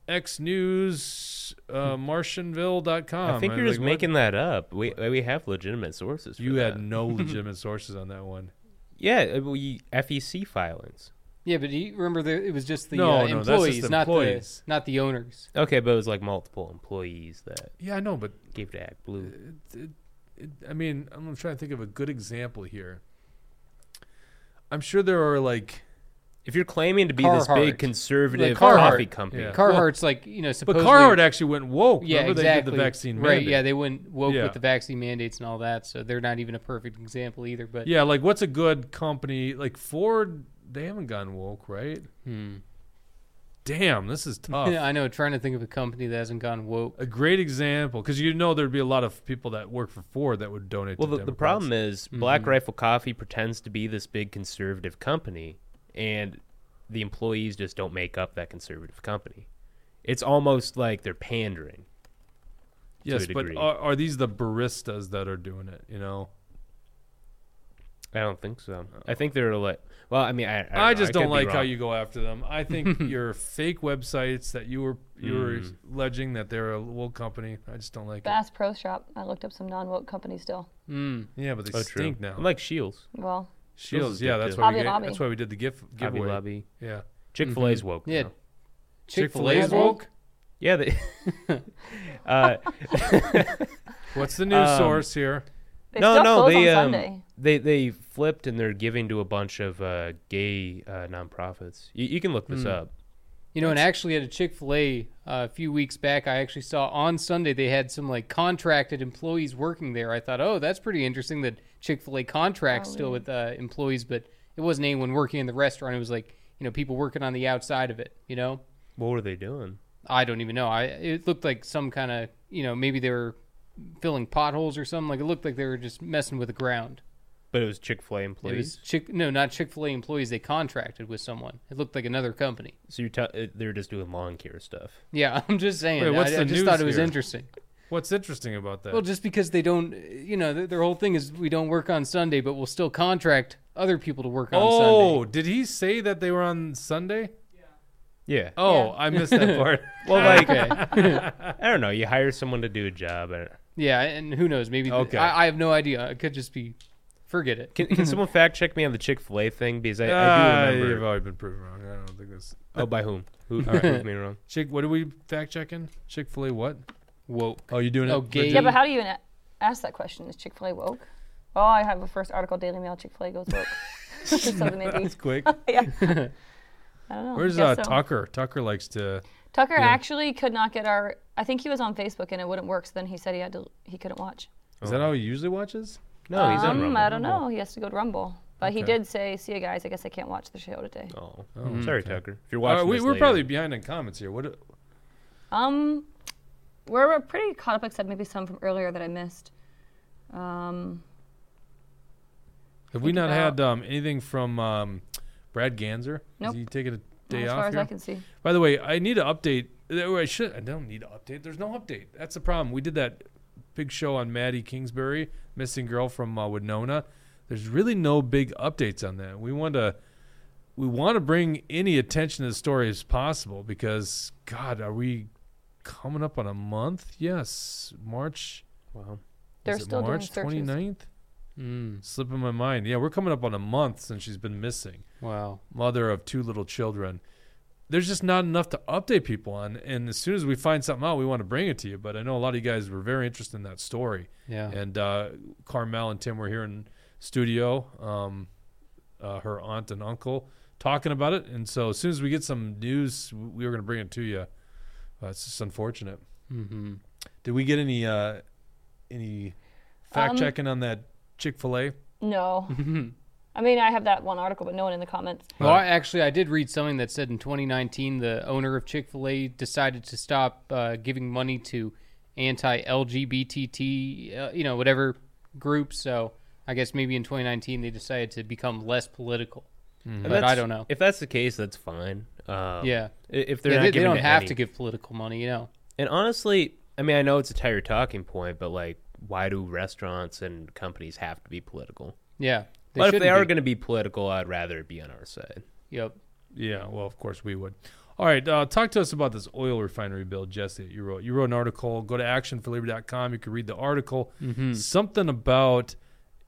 [0.07, 4.73] "X News uh, Martianville.com." I think you're just like, "What?" making that up.
[4.73, 6.37] We we have legitimate sources.
[6.37, 6.73] For You that.
[6.73, 8.51] had no legitimate sources on that one.
[8.97, 11.11] yeah, uh, we FEC filings.
[11.45, 13.49] Yeah, but do you remember there, it was just the No, uh, no, that's just
[13.49, 14.63] employees, not employees.
[14.65, 15.49] the not the owners.
[15.55, 19.05] Okay, but it was like multiple employees that Yeah, I know, but gave to Act
[19.05, 19.31] Blue.
[19.73, 19.89] it, it,
[20.35, 23.01] it, I mean, I'm trying to think of a good example here.
[24.69, 25.83] I'm sure there are like,
[26.47, 27.65] If you're claiming to be this Carhartt.
[27.65, 28.91] big conservative Like Carhartt.
[28.91, 29.51] coffee company, Yeah.
[29.51, 30.85] Carhartt's like you know but supposedly.
[30.87, 32.03] Carhartt actually went woke.
[32.05, 32.61] yeah, Remember exactly.
[32.61, 33.23] they did the vaccine right?
[33.35, 33.47] mandate.
[33.49, 34.43] Yeah, they went woke Yeah.
[34.43, 37.67] with the vaccine mandates and all that, so they're not even a perfect example either.
[37.67, 40.45] But Yeah, like what's a good company like Ford?
[40.71, 42.01] They haven't gone woke, right?
[42.23, 42.55] Hmm.
[43.65, 44.69] Damn, this is tough.
[44.71, 45.09] Yeah, I know.
[45.09, 46.95] Trying to think of a company that hasn't gone woke.
[46.99, 50.03] A great example because you know there'd be a lot of people that work for
[50.11, 50.97] Ford that would donate.
[50.97, 51.37] Well, to the, the Democrats.
[51.39, 52.49] problem is Black Mm-hmm.
[52.49, 55.57] Rifle Coffee pretends to be this big conservative company,
[55.97, 56.39] and
[56.89, 59.47] the employees just don't make up that conservative company.
[60.03, 61.83] It's almost like they're pandering.
[63.03, 65.83] yes, but are, are these the baristas that are doing it?
[65.89, 66.29] You know,
[68.13, 68.85] I don't think so.
[69.05, 71.29] I think they're like, well, I mean, I, I, don't I just could don't be
[71.31, 72.43] like how you go after them.
[72.47, 75.75] I think your fake websites that you were you were Mm.
[75.93, 77.57] alleging that they're a woke company.
[77.71, 79.09] I just don't like Bass Pro Shop.
[79.15, 80.69] I looked up some non-woke companies still.
[80.89, 81.27] Mm.
[81.35, 82.01] Yeah, but they Oh, true.
[82.03, 82.35] stink now.
[82.37, 83.49] I'm like Shields, Well,
[83.79, 84.61] Shields, yeah, that's too.
[84.61, 85.05] why we gave, Lobby.
[85.07, 86.27] that's why we did the gift Hobby giveaway.
[86.27, 87.01] Lobby, Yeah,
[87.33, 88.03] Chick Fil A's woke.
[88.07, 88.31] Yeah, now.
[89.07, 90.07] Chick Fil Chick-fil-A's woke.
[90.59, 90.75] yeah.
[90.75, 90.97] They,
[92.25, 92.57] uh,
[94.15, 95.43] What's the news Um, source here?
[95.91, 97.21] they no, still no, close they on um, Sunday.
[97.37, 101.89] they they flipped and they're giving to a bunch of uh, gay uh, nonprofits.
[101.93, 102.67] You, you can look this Hmm.
[102.69, 102.91] up.
[103.53, 106.37] You know, and actually at a Chick Fil A uh, a few weeks back, I
[106.37, 110.11] actually saw on Sunday they had some like contracted employees working there.
[110.11, 113.19] I thought, oh, that's pretty interesting that Chick Fil A contracts Oh, still really?
[113.19, 114.25] with uh, employees, but
[114.55, 115.95] it wasn't anyone working in the restaurant.
[115.95, 118.15] It was like you know people working on the outside of it.
[118.27, 118.61] You know,
[118.95, 119.77] What were they doing?
[120.07, 120.67] I don't even know.
[120.67, 123.35] I it looked like some kind of you know maybe they were
[124.01, 125.07] filling potholes or something.
[125.09, 127.01] Like it looked like they were just messing with the ground.
[127.51, 128.79] But it was Chick Fil A It was employees.
[128.83, 130.29] Chick no, not Chick Fil A employees.
[130.29, 131.59] They contracted with someone.
[131.69, 132.73] It looked like another company.
[132.89, 134.91] So you're t- uh, they're just doing lawn care stuff.
[135.11, 136.03] Yeah, I'm just saying.
[136.03, 137.05] Wait, what's I, the I just news thought it was here?
[137.05, 137.43] interesting.
[137.89, 138.93] What's interesting about that?
[138.93, 141.89] Well, just because they don't, you know, their, their whole thing is we don't work
[141.89, 144.85] on Sunday, but we'll still contract other people to work on Sunday.
[144.85, 147.29] oh, did he say that they were on Sunday?
[148.25, 148.49] Yeah.
[148.57, 148.91] Oh, Yeah.
[148.97, 149.81] I missed that part.
[150.07, 151.91] Well, like I don't know.
[151.91, 153.31] You hire someone to do a job.
[153.31, 154.69] And, yeah, and who knows?
[154.69, 154.89] Maybe.
[154.89, 155.17] the- Okay.
[155.17, 156.09] I, I have no idea.
[156.09, 156.75] It could just be.
[157.25, 157.75] Forget it.
[157.75, 160.63] can, can someone fact check me on the Chick Fil A thing because I, Ah,
[160.67, 161.05] I do You've remember.
[161.07, 161.81] already been proven wrong.
[161.83, 162.55] I don't think this.
[162.73, 163.25] Oh, by whom?
[163.49, 164.37] Who proved me wrong?
[164.47, 165.89] Chick, what are we fact checking?
[166.07, 166.77] Chick Fil A, what?
[167.27, 167.59] Woke.
[167.71, 168.29] Oh, you doing Oh, it?
[168.29, 168.53] gay- legit?
[168.55, 169.19] Yeah, but how do you even a-
[169.61, 170.27] ask that question?
[170.29, 171.07] Is Chick Fil A woke?
[171.55, 172.95] Oh, I have a first article, Daily Mail.
[172.95, 173.65] Chick Fil A goes woke.
[174.25, 175.45] so maybe, That's quick.
[175.67, 175.81] yeah.
[177.09, 177.35] I don't know.
[177.35, 177.81] Where's I uh, so.
[177.83, 178.27] Tucker?
[178.31, 179.21] Tucker likes to.
[179.53, 179.85] Tucker Yeah.
[179.87, 181.15] actually could not get our.
[181.37, 182.85] I think he was on Facebook and it wouldn't work.
[182.85, 183.65] So then he said he had to.
[183.83, 184.49] He couldn't watch.
[184.81, 185.99] Is that how he usually watches?
[186.29, 186.97] No, he's on um, Rumble.
[186.97, 187.47] I don't know.
[187.47, 188.35] He has to go to Rumble.
[188.59, 189.85] But he did say, "See you guys.
[189.85, 192.09] I guess I can't watch the show today." Oh, Oh, sorry, okay.
[192.09, 192.31] Tucker.
[192.45, 193.19] If you're Uh, watching, we, this we're later.
[193.19, 194.31] probably behind in comments here.
[194.31, 194.55] What?
[195.51, 196.03] Um,
[196.89, 199.51] we're, pretty caught up, except maybe some from earlier that I missed.
[200.33, 201.03] Um,
[202.93, 205.01] Have we not about- had um, anything from um,
[205.53, 206.21] Brad Ganzer?
[206.39, 206.49] Nope.
[206.51, 207.81] Is he taking a day as off far as here?
[207.81, 208.21] I can see.
[208.43, 209.67] By the way, I need to update.
[209.91, 210.53] uh, I should.
[210.53, 211.43] I don't need to update.
[211.43, 212.07] There's no update.
[212.17, 212.71] That's the problem.
[212.71, 213.23] We did that
[213.75, 217.05] big show on Maddie Kingsbury, missing girl from uh, Winona.
[217.47, 219.39] There's really no big updates on that.
[219.39, 219.95] We want to.
[220.75, 225.25] We want to bring any attention to the story as possible because God, are we
[225.87, 227.15] coming up on a month?
[227.17, 228.65] Yes, March.
[228.93, 229.19] Wow.
[229.63, 230.53] They're is still doing March searches.
[230.53, 230.97] 29th?
[231.59, 232.85] Mm, Slipping my mind.
[232.85, 235.03] Yeah, we're coming up on a month since she's been missing.
[235.21, 235.59] wow.
[235.73, 237.19] Mother of two little children.
[237.89, 239.77] There's just not enough to update people on.
[239.77, 241.97] And as soon as we find something out, we want to bring it to you.
[241.97, 244.27] But I know a lot of you guys were very interested in that story.
[244.47, 244.69] Yeah.
[244.69, 245.29] And uh,
[245.63, 246.87] Carmel and Tim were here in
[247.19, 248.47] studio, um,
[249.21, 251.45] uh, her aunt and uncle, talking about it.
[251.45, 254.11] And so as soon as we get some news, we were going to bring it
[254.11, 254.45] to you.
[255.21, 256.19] Uh, it's just unfortunate.
[256.51, 256.93] mm-hmm.
[257.43, 258.41] Did we get any uh,
[259.09, 259.53] any
[260.11, 261.03] fact Um, checking on that
[261.37, 261.91] Chick Fil A?
[262.21, 262.67] No.
[263.55, 265.47] I mean, I have that one article, but no one in the comments.
[265.59, 269.09] Well, I, actually, I did read something that said in 2019 the owner of Chick
[269.09, 271.91] Fil A decided to stop uh, giving money to
[272.37, 275.15] anti-LGBT, uh, you know, whatever
[275.57, 275.99] groups.
[275.99, 276.33] So
[276.67, 279.65] I guess maybe in 2019 they decided to become less political.
[280.07, 280.85] And But I don't know.
[280.89, 282.25] If that's the case, that's fine.
[282.47, 283.09] Um, Yeah.
[283.29, 285.47] If they're Yeah, not they, they don't it have any- to give political money, you
[285.47, 285.69] know.
[285.99, 289.63] And honestly, I mean, I know it's a tired talking point, but like, why do
[289.63, 292.15] restaurants and companies have to be political?
[292.39, 292.63] Yeah.
[292.93, 295.25] But if they shouldn't are going to be political, I'd rather it be on our
[295.25, 295.63] side.
[295.89, 296.15] Yep.
[296.55, 297.75] Yeah, well, of course we would.
[298.19, 300.83] All right, uh, talk to us about this oil refinery bill, Jesse.
[300.83, 302.01] that You wrote you wrote an article.
[302.01, 303.33] Go to actionforliberty.com.
[303.33, 304.31] You can read the article.
[304.41, 304.73] Mm-hmm.
[304.73, 305.95] Something about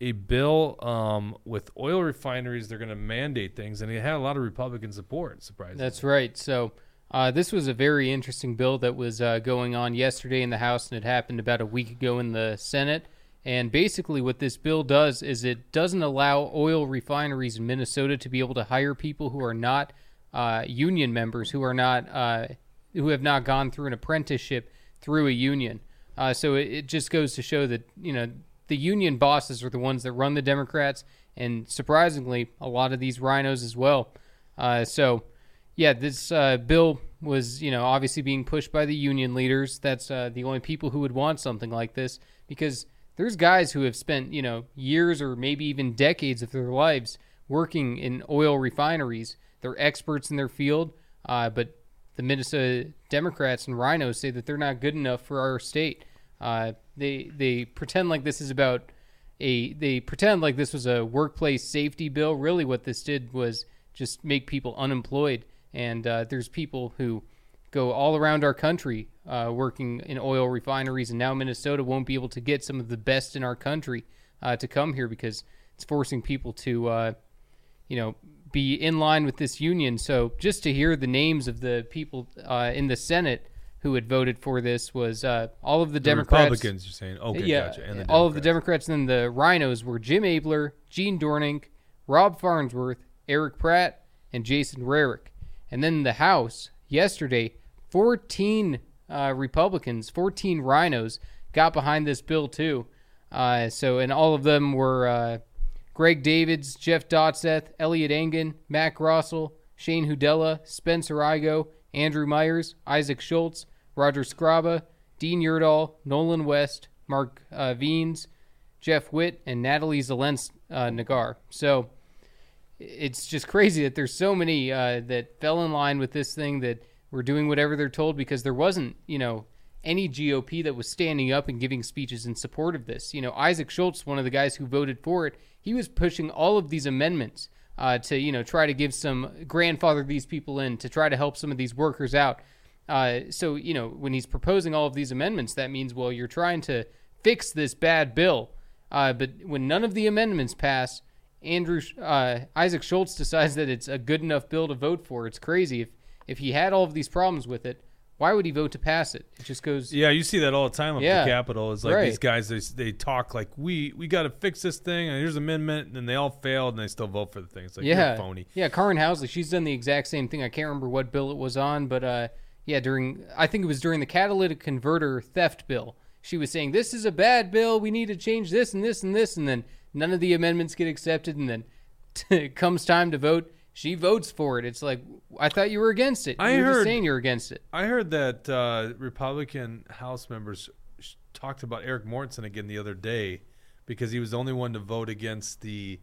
[0.02, 2.68] a bill um, with oil refineries.
[2.68, 5.44] They're going to mandate things, and it had a lot of Republican support.
[5.44, 6.38] Surprisingly, That's right.
[6.38, 6.72] So
[7.12, 10.58] uh, this was a very interesting bill that was uh, going on yesterday in the
[10.58, 13.06] House, and it happened about a week ago in the Senate.
[13.46, 18.30] And basically, what this bill does is it doesn't allow oil refineries in Minnesota to
[18.30, 19.94] be able to hire people who are not
[20.34, 22.48] uh, union members, who are not uh,
[22.94, 24.72] who have not gone through an apprenticeship
[25.02, 25.80] through a union.
[26.18, 28.30] Uh, so it, it just goes to show that you know
[28.70, 31.04] the union bosses are the ones that run the Democrats,
[31.36, 34.14] and surprisingly, a lot of these rhinos as well.
[34.58, 35.24] Uh, so
[35.80, 39.80] yeah, this uh, bill was, you know, obviously being pushed by the union leaders.
[39.80, 43.84] That's uh, the only people who would want something like this because there's guys who
[43.84, 47.18] have spent, you know, years or maybe even decades of their lives
[47.48, 49.38] working in oil refineries.
[49.62, 50.92] They're experts in their field,
[51.26, 51.78] uh, but
[52.18, 56.04] the Minnesota Democrats and rhinos say that they're not good enough for our state.
[56.40, 58.92] Uh, they they pretend like this is about
[59.40, 62.36] a they pretend like this was a workplace safety bill.
[62.36, 65.46] Really, what this did was just make people unemployed.
[65.74, 67.24] And uh, there's people who
[67.72, 72.16] go all around our country uh, working in oil refineries, and now Minnesota won't be
[72.16, 74.06] able to get some of the best in our country
[74.42, 75.44] uh, to come here because
[75.76, 77.14] it's forcing people to, uh,
[77.88, 78.16] you know,
[78.52, 79.98] be in line with this union.
[79.98, 83.49] So just to hear the names of the people uh, in the Senate
[83.82, 86.52] who had voted for this was uh, all of the The Democrats.
[86.52, 86.86] Republicans.
[86.86, 87.84] You're saying okay, yeah, gotcha.
[87.84, 88.88] And the all of the Democrats.
[88.90, 91.66] And then the rhinos were Jim Abeler, Gene Dornink,
[92.08, 94.04] Rob Farnsworth, Eric Pratt,
[94.34, 95.32] and Jason Rarick.
[95.72, 97.54] And then the House yesterday,
[97.90, 101.20] 14 uh, Republicans, 14 rhinos
[101.54, 102.86] got behind this bill too.
[103.32, 105.38] Uh, so, and all of them were uh,
[105.94, 113.22] Greg Davids, Jeff Dotseth, Elliott Engen, Mac Rossell, Shane Hudella, Spencer Igo, Andrew Myers, Isaac
[113.22, 113.66] Schultz,
[113.96, 114.84] Roger Skraba,
[115.18, 118.28] Dean Urdahl, Nolan West, Mark uh, Veens,
[118.80, 121.38] Jeff Witt, and Natalie Zelens uh, Nagar.
[121.50, 121.90] So
[122.80, 126.62] it's just crazy that there's so many uh, that fell in line with this thing
[126.62, 129.46] that were doing whatever they're told because there wasn't, you know,
[129.84, 133.14] any GOP that was standing up and giving speeches in support of this.
[133.14, 136.30] You know, Isaac Schultz, one of the guys who voted for it, he was pushing
[136.30, 137.50] all of these amendments
[137.80, 141.16] uh, to, you know, try to give some grandfather these people in to try to
[141.16, 142.42] help some of these workers out.
[142.90, 146.28] Uh, so, you know, when he's proposing all of these amendments, that means, well, you're
[146.28, 146.84] trying to
[147.24, 148.52] fix this bad bill.
[148.92, 151.02] Uh, but when none of the amendments pass,
[151.42, 155.26] Andrew uh, Isaac Schultz decides that it's a good enough bill to vote for.
[155.26, 155.82] It's crazy.
[155.82, 155.90] If
[156.28, 157.84] if he had all of these problems with it,
[158.20, 159.26] why would he vote to pass it?
[159.40, 159.94] It just goes.
[159.94, 161.72] Yeah, you see that all the time up Yeah, the Capitol.
[161.72, 162.06] It's like right.
[162.06, 165.38] these guys they they talk like we we got to fix this thing and here's
[165.38, 167.64] an amendment and then they all failed and they still vote for the thing.
[167.64, 168.46] It's like yeah, phony.
[168.54, 168.68] yeah.
[168.68, 170.44] Karin Housley, she's done the exact same thing.
[170.44, 172.28] I can't remember what bill it was on, but uh,
[172.66, 175.96] yeah, during I think it was during the catalytic converter theft bill.
[176.22, 177.80] She was saying this is a bad bill.
[177.80, 179.64] We need to change this and this and this, and then
[179.94, 181.64] none of the amendments get accepted, and then
[182.30, 183.50] it comes time to vote.
[183.80, 184.66] She votes for it.
[184.66, 185.02] It's like
[185.40, 186.36] I thought you were against it.
[186.38, 187.64] I you were just heard- saying you're against it.
[187.72, 190.70] I heard that uh, Republican House members
[191.34, 193.44] talked about Erik Mortensen again the other day
[193.86, 196.02] because he was the only one to vote against the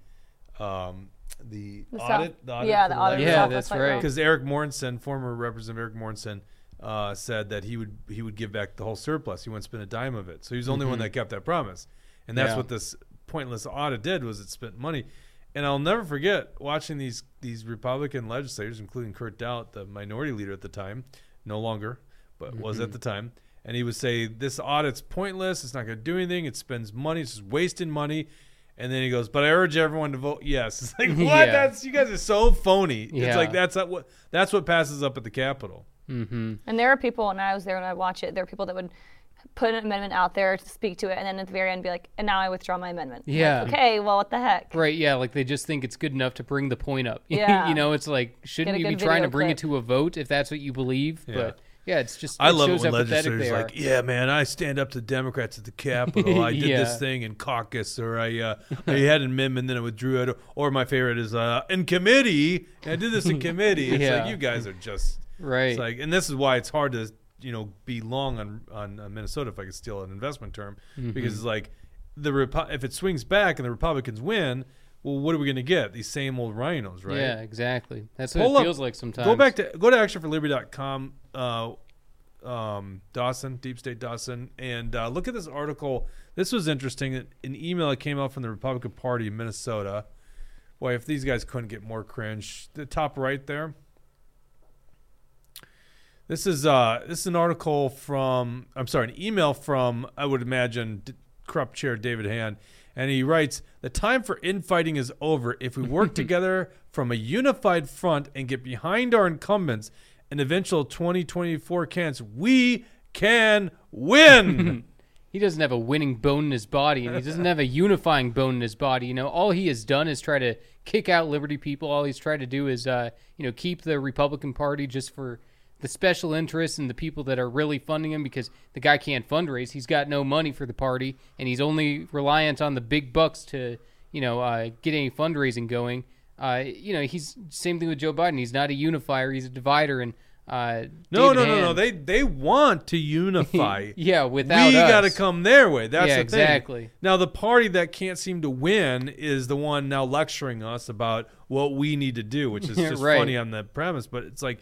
[0.59, 2.31] um, the, The audit.
[2.31, 3.20] South- the audit yeah, the the audit.
[3.20, 3.97] Yeah, that's right.
[3.97, 6.41] Because Erik Mortensen, former Representative Erik Mortensen,
[6.81, 9.45] uh, said that he would he would give back the whole surplus.
[9.45, 10.47] He wouldn't spend a dime of it.
[10.47, 11.87] So he was the only one that kept that promise,
[12.27, 12.57] and that's Yeah.
[12.57, 12.97] what this
[13.27, 15.05] pointless audit did was it spent money.
[15.57, 20.52] And I'll never forget watching these these Republican legislators, including Kurt Daudt, the minority leader
[20.52, 21.04] at the time,
[21.46, 21.98] no longer,
[22.38, 22.92] but was at mm-hmm.
[22.92, 23.32] the time,
[23.64, 25.64] and he would say this audit's pointless.
[25.64, 26.44] It's not going to do anything.
[26.44, 27.22] It spends money.
[27.22, 28.28] It's just wasting money.
[28.76, 31.46] And then he goes, "But I urge everyone to vote yes." It's like what?
[31.46, 31.46] Yeah.
[31.46, 33.04] That's you guys are so phony.
[33.04, 35.86] It's like that's what that's what passes up at the Capitol.
[36.11, 36.54] Mm-hmm.
[36.66, 38.34] And there are people, and I was there when I watch it.
[38.34, 38.90] There are people that would
[39.55, 41.82] put an amendment out there to speak to it, and then at the very end
[41.82, 43.62] be like, "And now I withdraw my amendment." I'm like, Yeah.
[43.62, 44.01] okay.
[44.01, 44.74] Well, what the heck?
[44.74, 47.22] Right, yeah, like they just think it's good enough to bring the point up.
[47.28, 47.68] Yeah.
[47.68, 49.59] you know, it's like shouldn't you be trying to bring clip.
[49.59, 51.24] it to a vote if that's what you believe?
[51.26, 51.34] Yeah.
[51.34, 53.62] But yeah, it's just I it love it when legislators are.
[53.62, 56.43] like, "Yeah, man, I stand up to Democrats at the Capitol.
[56.43, 58.55] I did this thing in caucus, or I uh,
[58.89, 62.66] I had an amendment, then I withdrew it." Or my favorite is uh, in committee.
[62.84, 63.91] I did this in committee.
[63.91, 64.22] It's Yeah.
[64.22, 65.66] like you guys are just right.
[65.70, 67.09] It's like, and this is why it's hard to
[67.41, 70.76] you know be long on on uh, Minnesota if I could steal an investment term
[70.99, 71.11] Mm-hmm.
[71.12, 71.70] because it's like
[72.16, 74.64] the Repu- if it swings back and the Republicans win,
[75.03, 75.93] well, what are we going to get?
[75.93, 77.16] These same old rhinos, right?
[77.18, 78.09] Yeah, exactly.
[78.16, 79.26] That's what Pull it up- feels like sometimes.
[79.26, 81.72] Go back to go to actionforliberty.com, uh,
[82.45, 86.07] um, Dawson, Deep State Dawson, and uh, look at this article.
[86.37, 87.14] This was interesting.
[87.16, 87.26] An
[87.57, 90.07] email that came out from the Republican Party in Minnesota.
[90.78, 93.74] Boy, if these guys couldn't get more cringe, the top right there.
[96.29, 100.43] This is uh, this is an article from I'm sorry, an email from I would
[100.43, 101.14] imagine D-
[101.47, 102.57] corrupt chair David Hann,
[102.97, 105.57] and he writes: "The time for infighting is over.
[105.61, 109.93] If we work together from a unified front and get behind our incumbents
[110.29, 114.83] and eventual 2024 cans, we can win."
[115.31, 118.33] he doesn't have a winning bone in his body, and he doesn't have a unifying
[118.33, 119.07] bone in his body.
[119.07, 121.89] You know, all he has done is try to kick out Liberty people.
[121.89, 125.39] All he's tried to do is, uh, you know, keep the Republican Party just for
[125.81, 129.29] the special interests and the people that are really funding him because the guy can't
[129.29, 129.72] fundraise.
[129.72, 133.45] He's got no money for the party, and he's only reliant on the big bucks
[133.47, 133.77] to,
[134.12, 136.05] you know, uh, get any fundraising going.
[136.39, 138.39] Uh, you know, he's same thing with Joe Biden.
[138.39, 140.01] He's not a unifier; he's a divider.
[140.01, 140.12] And
[140.49, 141.72] uh, no, David no, no, no.
[141.72, 142.97] They they want to
[143.31, 143.93] unify.
[143.97, 145.89] yeah, without we got to come their way.
[145.89, 146.41] That's Yeah, the thing.
[146.41, 146.91] exactly.
[147.03, 151.29] Now the party that can't seem to win is the one now lecturing us about
[151.49, 153.18] what we need to do, which is just right.
[153.18, 154.07] funny on the premise.
[154.07, 154.61] But it's like,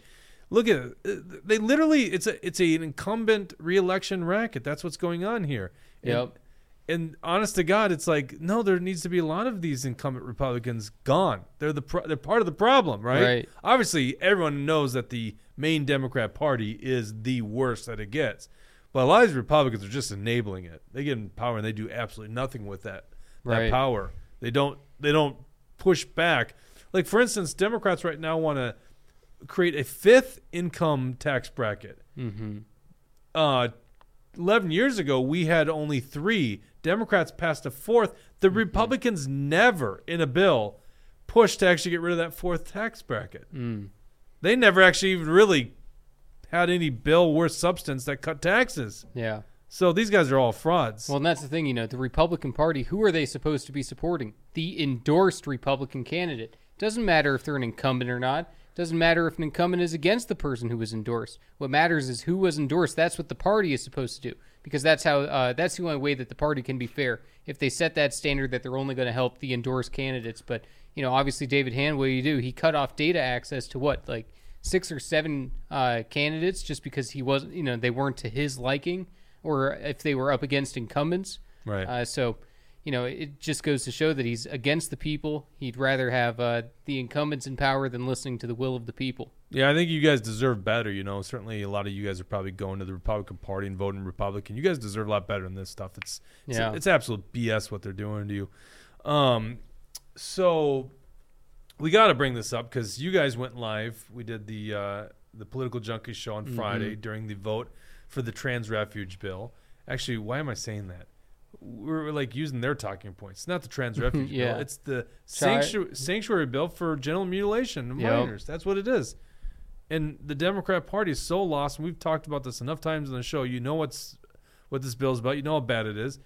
[0.49, 0.97] look at it.
[1.05, 4.63] Uh, They literally it's a it's a, an incumbent reelection racket.
[4.63, 5.71] That's what's going on here.
[6.03, 6.39] And- Yep.
[6.87, 9.85] And honest to God, it's like no, there needs to be a lot of these
[9.85, 11.41] incumbent Republicans gone.
[11.57, 13.23] They're the pro- they're part of the problem, right?
[13.23, 13.49] Right.
[13.63, 18.49] Obviously, everyone knows that the main Democrat Party is the worst that it gets,
[18.93, 20.83] but a lot of these Republicans are just enabling it.
[20.93, 23.05] They get in power and they do absolutely nothing with that
[23.45, 23.71] that Right.
[23.71, 24.11] power.
[24.39, 25.37] They don't they don't
[25.79, 26.53] push back.
[26.93, 28.75] Like for instance, Democrats right now want to
[29.47, 32.01] create a fifth income tax bracket.
[32.17, 32.59] Mm-hmm.
[33.33, 33.69] Uh,
[34.37, 36.61] Eleven years ago, we had only three.
[36.81, 38.13] Democrats passed a fourth.
[38.41, 38.57] The Mm-hmm.
[38.57, 40.79] Republicans never, in a bill,
[41.25, 43.47] pushed to actually get rid of that fourth tax bracket.
[43.53, 43.89] Mm.
[44.41, 45.73] They never actually even really
[46.51, 49.05] had any bill worth substance that cut taxes.
[49.13, 49.43] Yeah.
[49.69, 51.07] So these guys are all frauds.
[51.09, 53.71] Well, and that's the thing, you know, the Republican Party, who are they supposed to
[53.71, 54.33] be supporting?
[54.53, 56.57] The endorsed Republican candidate.
[56.77, 58.53] Doesn't matter if they're an incumbent or not.
[58.75, 61.39] Doesn't matter if an incumbent is against the person who was endorsed.
[61.57, 62.95] What matters is who was endorsed.
[62.95, 65.97] That's what the party is supposed to do because that's how uh, that's the only
[65.97, 67.21] way that the party can be fair.
[67.45, 70.65] If they set that standard that they're only going to help the endorsed candidates, but
[70.95, 72.37] you know, obviously David Hann, what do you do?
[72.37, 74.27] He cut off data access to what, like
[74.61, 78.57] six or seven uh, candidates, just because he wasn't, you know, they weren't to his
[78.57, 79.05] liking,
[79.43, 81.39] or if they were up against incumbents.
[81.65, 81.87] Right.
[81.87, 82.37] Uh, so,
[82.85, 85.49] you know, it just goes to show that he's against the people.
[85.57, 88.93] He'd rather have uh, the incumbents in power than listening to the will of the
[88.93, 89.33] people.
[89.49, 90.91] yeah, I think you guys deserve better.
[90.91, 93.67] You know, certainly a lot of you guys are probably going to the Republican Party
[93.67, 94.55] and voting Republican.
[94.55, 95.97] You guys deserve a lot better than this stuff.
[95.97, 96.73] It's it's, Yeah.
[96.73, 98.49] it's absolute BS what they're doing to you.
[99.03, 99.57] Um,
[100.15, 100.91] so
[101.79, 104.05] we got to bring this up because you guys went live.
[104.13, 107.71] We did the uh, the political junkie show on Friday during the vote
[108.07, 109.53] for the trans refuge bill.
[109.87, 111.07] Actually, why am I saying that?
[111.59, 113.41] We're like using their talking points.
[113.41, 114.53] It's not the trans refuge Yeah.
[114.53, 114.61] bill.
[114.61, 118.11] It's the sanctuary, sanctuary bill for genital mutilation of Yep.
[118.11, 118.45] minors.
[118.45, 119.15] That's what it is.
[119.89, 121.77] And the Democrat Party is so lost.
[121.77, 123.43] And we've talked about this enough times on the show.
[123.43, 124.17] You know what's
[124.69, 125.37] what this bill is about.
[125.37, 126.19] You know how bad it is.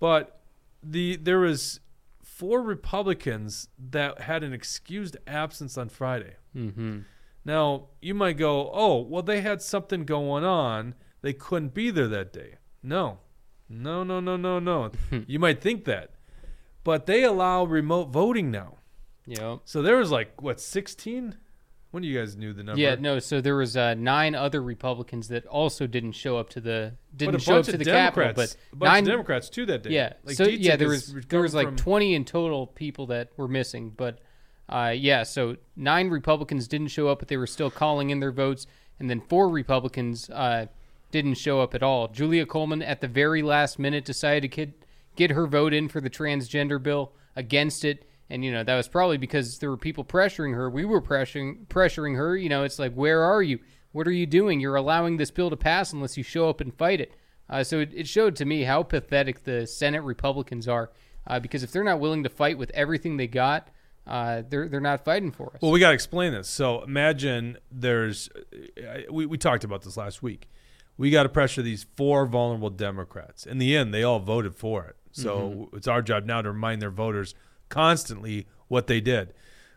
[0.00, 0.40] But
[0.82, 1.80] the there was
[2.22, 6.36] four Republicans that had an excused absence on Friday.
[6.56, 7.00] Mm-hmm.
[7.44, 10.94] Now you might go, oh, well, they had something going on.
[11.20, 12.56] They couldn't be there that day.
[12.82, 13.18] No,
[13.68, 14.90] no, no, no, no, no.
[15.26, 16.10] you might think that,
[16.82, 18.78] but they allow remote voting now.
[19.26, 19.60] Yep.
[19.64, 21.36] So there was like what sixteen?
[21.90, 22.80] When you guys knew the number?
[22.80, 23.20] Yeah, no.
[23.20, 27.38] So there was uh, nine other Republicans that also didn't show up to the didn't
[27.40, 28.60] show up to the Democrats, Capitol.
[28.72, 29.90] a bunch nine, of Democrats too that day.
[29.90, 30.14] yeah.
[30.24, 33.46] Like so yeah, there was there was like from- twenty in total people that were
[33.46, 33.92] missing.
[33.96, 34.18] But
[34.68, 38.32] uh, yeah, so nine Republicans didn't show up, but they were still calling in their
[38.32, 38.66] votes,
[38.98, 40.66] and then four Republicans uh,
[41.14, 42.08] didn't show up at all.
[42.08, 44.72] Julia Coleman, at the very last minute, decided to
[45.14, 48.04] get, her vote in for the transgender bill against it.
[48.28, 50.68] And, you know, that was probably because there were people pressuring her.
[50.68, 52.36] We were pressuring, pressuring her.
[52.36, 53.60] You know, it's like, where are you?
[53.92, 54.58] What are you doing?
[54.58, 57.14] You're allowing this bill to pass unless you show up and fight it.
[57.48, 60.90] Uh, so it, it showed to me how pathetic the Senate Republicans are.
[61.28, 63.68] Uh, because if they're not willing to fight with everything they got,
[64.04, 65.62] uh, they're they're not fighting for us.
[65.62, 66.48] Well, we got to explain this.
[66.48, 68.30] So imagine there's,
[69.08, 70.48] we, we talked about this last week.
[70.96, 73.46] We got to pressure these four vulnerable Democrats.
[73.46, 74.96] In the end, they all voted for it.
[75.12, 75.76] So mm-hmm.
[75.76, 77.34] it's our job now to remind their voters
[77.68, 79.32] constantly what they did.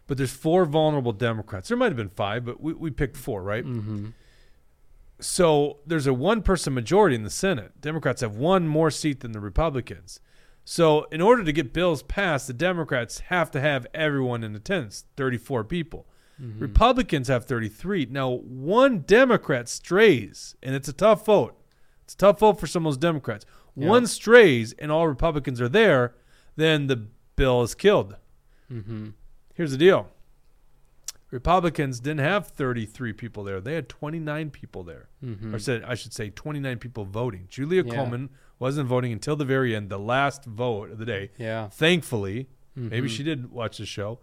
[0.07, 1.67] But there's four vulnerable Democrats.
[1.67, 3.65] There might have been five, but we, we picked four, right?
[3.65, 4.07] Mm-hmm.
[5.19, 7.81] So there's a one person majority in the Senate.
[7.81, 10.19] Democrats have one more seat than the Republicans.
[10.63, 15.05] So in order to get bills passed, the Democrats have to have everyone in attendance,
[15.15, 16.05] 34 people.
[16.41, 16.59] Mm-hmm.
[16.59, 18.07] Republicans have 33.
[18.11, 21.59] Now, one Democrat strays, and it's a tough vote.
[22.03, 23.45] It's a tough vote for some of those Democrats.
[23.73, 26.15] One strays, and all Republicans are there,
[26.55, 28.15] then the bill is killed.
[28.71, 29.09] Mm-hmm.
[29.53, 30.09] Here's the deal
[31.29, 33.59] Republicans didn't have 33 people there.
[33.59, 35.09] They had 29 people there.
[35.23, 35.53] Mm-hmm.
[35.53, 37.47] Or said I should say 29 people voting.
[37.49, 37.93] Julia Yeah.
[37.93, 38.29] Coleman
[38.59, 41.31] wasn't voting until the very end, the last vote of the day.
[41.37, 41.67] Yeah.
[41.67, 44.19] Thankfully, maybe she did watch the show.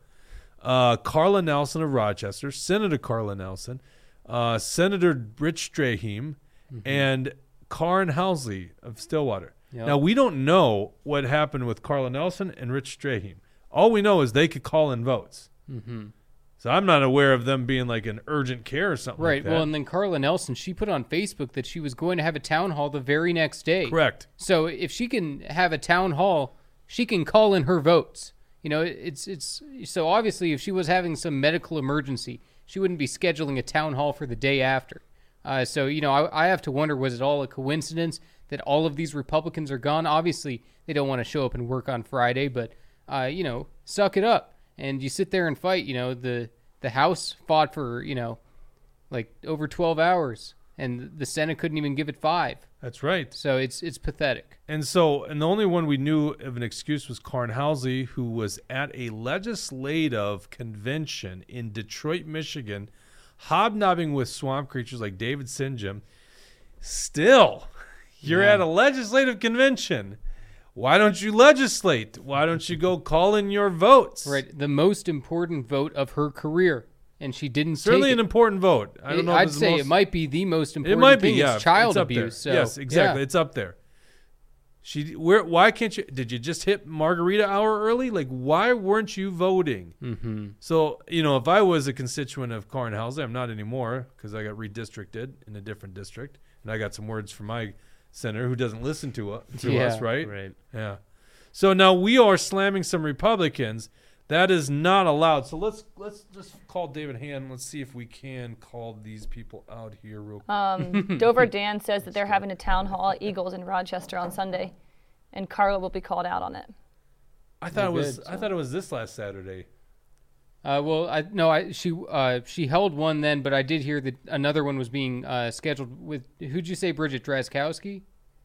[0.64, 3.80] Uh, Carla Nelson of Rochester, Senator Carla Nelson,
[4.26, 6.36] uh, Senator Rich Draheim,
[6.84, 7.34] and
[7.70, 9.54] Karin Housley of Stillwater.
[9.72, 9.86] Yep.
[9.86, 13.36] Now we don't know what happened with Carla Nelson and Rich Draheim.
[13.70, 15.50] All we know is they could call in votes.
[15.70, 16.06] Mm-hmm.
[16.58, 19.22] So I'm not aware of them being like an urgent care or something.
[19.22, 19.34] Right.
[19.38, 19.50] Like that.
[19.50, 22.36] well, and then Carla Nelson, she put on Facebook that she was going to have
[22.36, 23.90] a town hall the very next day.
[23.90, 24.28] correct.
[24.36, 26.56] So if she can have a town hall,
[26.86, 28.32] she can call in her votes.
[28.64, 32.98] You know, it's it's so obviously if she was having some medical emergency, she wouldn't
[32.98, 35.02] be scheduling a town hall for the day after.
[35.44, 38.62] Uh, so you know, I, I have to wonder: was it all a coincidence that
[38.62, 40.06] all of these Republicans are gone?
[40.06, 42.72] Obviously, they don't want to show up and work on Friday, but
[43.06, 45.84] uh, you know, suck it up and you sit there and fight.
[45.84, 46.48] You know, the
[46.80, 48.38] the House fought for you know,
[49.10, 52.58] like over twelve hours, and the Senate couldn't even give it five.
[52.80, 53.32] That's right.
[53.32, 54.58] So it's it's pathetic.
[54.68, 58.30] And so, and the only one we knew of an excuse was Karin Housley, who
[58.30, 62.90] was at a legislative convention in Detroit, Michigan,
[63.36, 66.02] hobnobbing with swamp creatures like David Sinjim.
[66.80, 67.68] Still,
[68.20, 70.18] you're at a legislative convention.
[70.74, 72.18] Why don't you legislate?
[72.18, 74.26] Why don't you go call in your votes?
[74.26, 76.86] Right, the most important vote of her career,
[77.24, 78.96] and she didn't Certainly an important vote.
[79.02, 79.32] I don't know.
[79.32, 80.98] I'd say most- it might be the most important.
[80.98, 81.38] It might be, thing.
[81.38, 81.54] yeah.
[81.54, 82.36] It's child it's abuse.
[82.38, 83.20] So, yes, exactly.
[83.20, 83.24] yeah.
[83.24, 83.76] It's up there.
[84.86, 85.42] She, where?
[85.42, 86.04] Why can't you?
[86.04, 88.10] Did you just hit margarita hour early?
[88.10, 89.94] Like, why weren't you voting?
[90.02, 90.48] Mm-hmm.
[90.60, 94.34] So, you know, if I was a constituent of Karin Housley, I'm not anymore because
[94.34, 97.72] I got redistricted in a different district, and I got some words from my
[98.10, 99.86] senator who doesn't listen to, uh, to Yeah.
[99.86, 100.28] us, right?
[100.28, 100.52] Right.
[100.74, 100.96] Yeah.
[101.50, 103.88] So now we are slamming some Republicans.
[104.28, 105.46] That is not allowed.
[105.46, 107.50] So let's let's just call David Hann.
[107.50, 110.50] Let's see if we can call these people out here real quick.
[110.50, 114.30] Um, Dover Dan says that they're having a town hall at Eagles in Rochester on
[114.30, 114.72] Sunday,
[115.32, 116.72] and Carla will be called out on it.
[117.60, 119.66] I thought it was good, I thought it was this last Saturday.
[120.64, 124.00] Uh, well, I no, I she uh, she held one then, but I did hear
[124.00, 126.22] that another one was being uh, scheduled with.
[126.40, 128.02] Who'd you say, Bridget Drazkowski?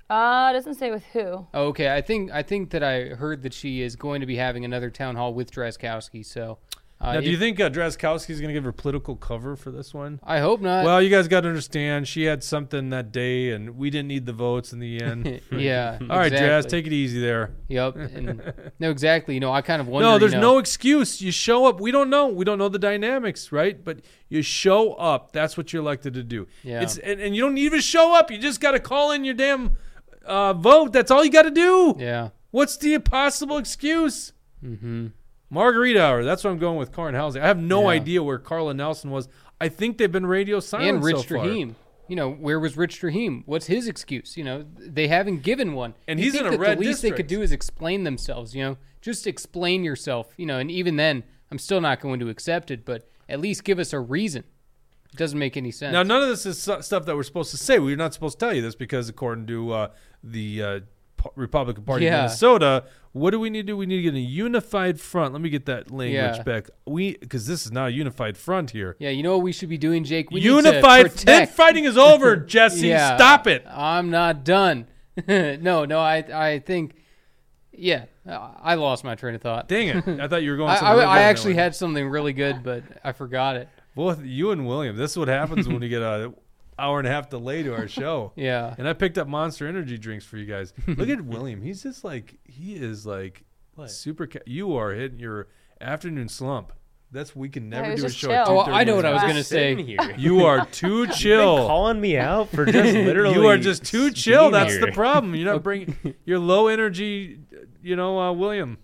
[0.10, 1.46] Uh, it doesn't say with who.
[1.54, 4.36] Oh, okay, I think I think that I heard that she is going to be
[4.38, 6.26] having another town hall with Drazkowski.
[6.26, 6.58] So,
[7.00, 9.70] uh, Now, do you if- think uh, Drazkowski's going to give her political cover for
[9.72, 10.20] this one?
[10.24, 10.84] I hope not.
[10.84, 14.26] well, you guys got to understand, she had something that day, and we didn't need
[14.26, 15.42] the votes in the end.
[15.52, 15.98] yeah.
[16.10, 16.70] All right, Draz, exactly.
[16.72, 17.52] take it easy there.
[17.68, 17.96] Yep.
[17.96, 19.36] And, no, exactly.
[19.36, 20.08] You know, I kind of wonder.
[20.08, 21.22] no, you there's know- no excuse.
[21.22, 21.80] You show up.
[21.80, 22.28] We don't know.
[22.28, 23.82] We don't know the dynamics, right?
[23.82, 25.32] But you show up.
[25.34, 26.48] That's what you're elected to do.
[26.64, 26.82] Yeah.
[26.82, 28.32] It's and, and you don't even show up.
[28.32, 29.78] You just got to call in your damn
[30.30, 30.94] uh, vote.
[30.94, 31.96] That's all you got to do.
[31.98, 32.30] Yeah.
[32.52, 34.34] What's the possible excuse?
[34.64, 35.08] Mm-hmm.
[35.50, 36.24] Margarita hour.
[36.24, 37.42] That's what I'm going with Karin Housing.
[37.42, 37.88] I have no Yeah.
[38.00, 39.28] idea where Carla Nelson was.
[39.60, 41.36] I think they've been radio silent and Rich so.
[42.08, 43.44] You know, where was Rich Draheim?
[43.46, 44.36] What's his excuse?
[44.36, 45.94] You know, they haven't given one.
[46.08, 48.04] And You he's think in a that red The least they could do is explain
[48.04, 48.56] themselves.
[48.56, 50.34] You know, just explain yourself.
[50.38, 52.84] You know, and even then, I'm still not going to accept it.
[52.84, 54.44] But at least give us a reason.
[55.14, 55.94] It doesn't make any sense.
[55.94, 57.78] Now, none of this is stuff that we're supposed to say.
[57.80, 59.88] We're not supposed to tell you this because, according to uh,
[60.24, 60.80] the uh,
[61.18, 62.18] P- Republican Party of Yeah.
[62.22, 63.78] Minnesota, what do we need to do?
[63.78, 65.34] We need to get a unified front.
[65.34, 66.44] Let me get that language Yeah.
[66.44, 66.70] back.
[66.86, 68.96] We because this is not a unified front here.
[69.00, 70.32] yeah, you know what we should be doing, Jake?
[70.32, 71.06] We unified.
[71.06, 72.88] Need to fighting is over, Jesse.
[72.88, 73.66] Yeah, Stop it.
[73.68, 74.88] I'm not done.
[75.28, 76.96] no, no, I, I think,
[77.74, 79.68] yeah, I lost my train of thought.
[79.68, 80.20] Dang it!
[80.22, 80.70] I thought you were going.
[80.72, 83.68] I, somewhere I, I actually had something really good, but I forgot it.
[83.96, 84.96] both you and William.
[84.96, 86.32] This is what happens when you get a
[86.80, 88.32] hour and a half delay to our show.
[88.40, 88.74] Yeah.
[88.78, 90.74] And I picked up Monster Energy drinks for you guys.
[90.88, 91.62] Look at William.
[91.62, 93.44] He's just like he is like
[93.88, 94.28] super.
[94.28, 95.48] Ca- you are hitting your
[95.82, 96.74] afternoon slump.
[97.12, 98.32] That's we can never he do a show.
[98.32, 98.60] At chill.
[98.60, 99.76] Oh, I know what I was gonna say.
[99.84, 99.98] here.
[100.18, 101.68] You are too Been chill.
[101.68, 103.34] calling me out for just literally.
[103.36, 104.44] You are just too chill.
[104.44, 104.86] being That's here.
[104.86, 105.34] the problem.
[105.36, 105.96] You're not bringing.
[106.26, 107.40] You're low energy.
[107.82, 108.78] You know, uh, William.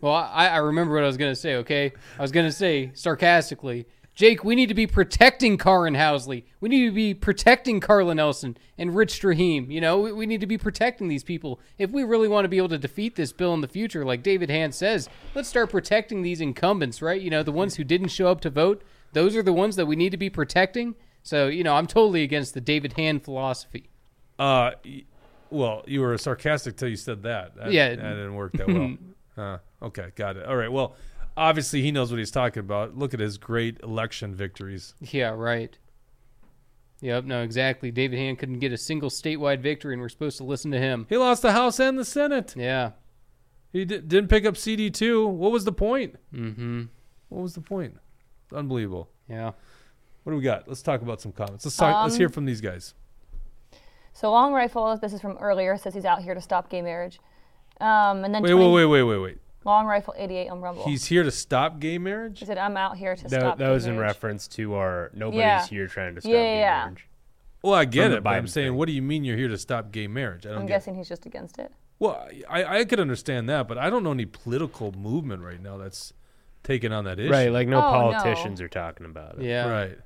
[0.00, 1.92] Well, I, I remember what I was going to say, okay?
[2.18, 3.86] I was going to say sarcastically,
[4.20, 6.42] Jake, we need to be protecting Karin Housley.
[6.60, 9.70] We need to be protecting Carla Nelson and Rich Draheim.
[9.70, 11.58] You know, we, we need to be protecting these people.
[11.78, 14.22] If we really want to be able to defeat this bill in the future, like
[14.22, 17.18] David Hann says, let's start protecting these incumbents, right?
[17.18, 18.82] You know, the ones who didn't show up to vote,
[19.14, 20.96] those are the ones that we need to be protecting.
[21.22, 23.88] So, you know, I'm totally against the David Hann philosophy.
[24.38, 24.72] Uh,
[25.48, 27.56] well, you were sarcastic till you said that.
[27.56, 27.88] That Yeah.
[27.88, 28.96] that didn't work that well.
[29.38, 30.44] uh, okay, got it.
[30.44, 30.70] All right.
[30.70, 30.94] Well,
[31.36, 32.96] obviously he knows what he's talking about.
[32.96, 34.94] Look at his great election victories.
[35.00, 35.76] Yeah, right.
[37.02, 37.90] Yep, no, exactly.
[37.90, 41.06] David Hann couldn't get a single statewide victory, and we're supposed to listen to him.
[41.08, 42.54] He lost the House and the Senate.
[42.56, 42.90] Yeah.
[43.72, 45.26] He di- didn't pick up CD two.
[45.26, 46.16] What was the point?
[46.34, 46.82] Mm-hmm.
[47.30, 47.96] What was the point?
[48.52, 49.08] Unbelievable.
[49.28, 49.52] Yeah.
[50.24, 50.68] What do we got?
[50.68, 51.64] Let's talk about some comments.
[51.64, 52.02] Let's talk.
[52.02, 52.94] let's Um, hear from these guys.
[54.12, 57.18] So Long Rifle, this is from earlier, says he's out here to stop gay marriage.
[57.80, 59.38] Um, and then Wait, 20 wait, wait, wait, wait, wait.
[59.64, 60.84] Long Rifle 88 on Rumble.
[60.84, 62.38] He's here to stop gay marriage.
[62.40, 64.74] he said, I'm out here to That, stop that gay was in marriage." reference to
[64.74, 65.66] our nobody's Yeah.
[65.66, 66.84] here trying to stop Yeah, gay yeah.
[66.84, 67.06] marriage.
[67.62, 68.76] Well, I get From it, but I'm saying, thing.
[68.78, 70.46] what do you mean you're here to stop gay marriage?
[70.46, 70.74] I don't I'm get.
[70.76, 71.70] guessing he's just against it.
[71.98, 75.76] Well, I, I could understand that, but I don't know any political movement right now
[75.76, 76.14] that's
[76.62, 77.30] taking on that issue.
[77.30, 78.18] Right, like no Oh, no.
[78.18, 79.42] politicians are talking about it.
[79.44, 79.68] Yeah.
[79.68, 79.98] Right.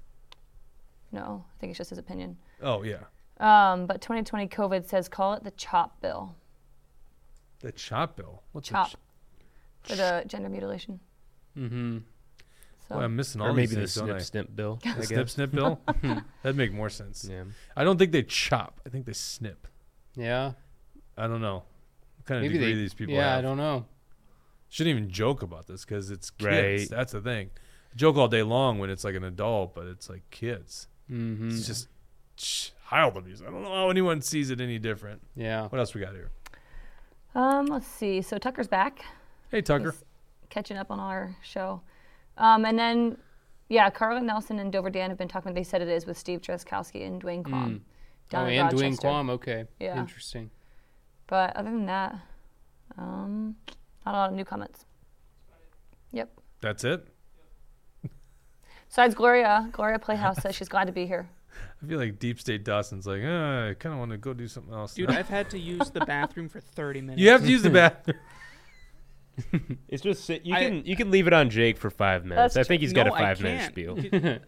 [1.12, 2.36] No, I think it's just his opinion.
[2.60, 3.04] Oh yeah.
[3.38, 6.34] Um, but 2020 COVID says call it the CHOP bill.
[7.60, 8.42] The chop bill.
[8.52, 8.90] What's CHOP.
[9.84, 11.00] A ch- For the gender mutilation.
[11.58, 11.98] Mm-hmm.
[12.88, 14.18] So Boy, I'm missing all Or these maybe the things, don't I?
[14.18, 14.78] snip snip bill.
[14.84, 15.08] I guess.
[15.08, 15.80] snip snip bill.
[16.42, 17.26] That'd make more sense.
[17.30, 17.44] Yeah.
[17.76, 18.80] I don't think they chop.
[18.86, 19.66] I think they snip.
[20.16, 20.52] Yeah.
[21.16, 21.62] I don't know.
[22.16, 22.74] What kind of degree they.
[22.74, 23.38] these people yeah, have.
[23.38, 23.86] I don't know.
[24.68, 26.46] Shouldn't even joke about this because it's kids.
[26.82, 26.90] Right.
[26.90, 27.50] That's the thing.
[27.96, 30.88] Joke all day long when it's like an adult, but it's like kids.
[31.10, 31.48] Mm-hmm.
[31.50, 31.88] It's just
[32.36, 33.40] child abuse.
[33.40, 35.22] I don't know how anyone sees it any different.
[35.36, 35.68] Yeah.
[35.68, 36.30] What else we got here?
[37.34, 38.20] um, let's see.
[38.20, 39.04] So Tucker's back.
[39.54, 39.92] Hey Tucker.
[39.92, 40.02] He's
[40.50, 41.80] catching up on our show.
[42.38, 43.16] Um, and then,
[43.68, 45.54] yeah, Carla Nelson and Dover Dan have been talking.
[45.54, 47.80] They said it is with Steve Drazkowski and Duane Quam.
[47.80, 47.92] Oh,
[48.30, 49.06] Down in and Duane Rochester.
[49.06, 49.30] Quam.
[49.30, 49.64] Okay.
[49.78, 50.00] Yeah.
[50.00, 50.50] Interesting.
[51.28, 52.16] But other than that,
[52.98, 53.54] um,
[54.04, 54.86] not a lot of new comments.
[56.10, 56.32] Yep.
[56.60, 57.06] That's it.
[58.88, 61.28] Besides Gloria, Gloria Playhouse says she's glad to be here.
[61.80, 64.48] I feel like Deep State Dawson's like, uh, I kind of want to go do
[64.48, 64.94] something else.
[64.94, 67.20] Dude, I've had to use the bathroom for 30 minutes.
[67.22, 68.18] you have to use the bathroom.
[69.88, 72.56] It's just sit- you I- can you can leave it on Jake for five minutes.
[72.56, 73.98] I think he's No, got a five minute spiel.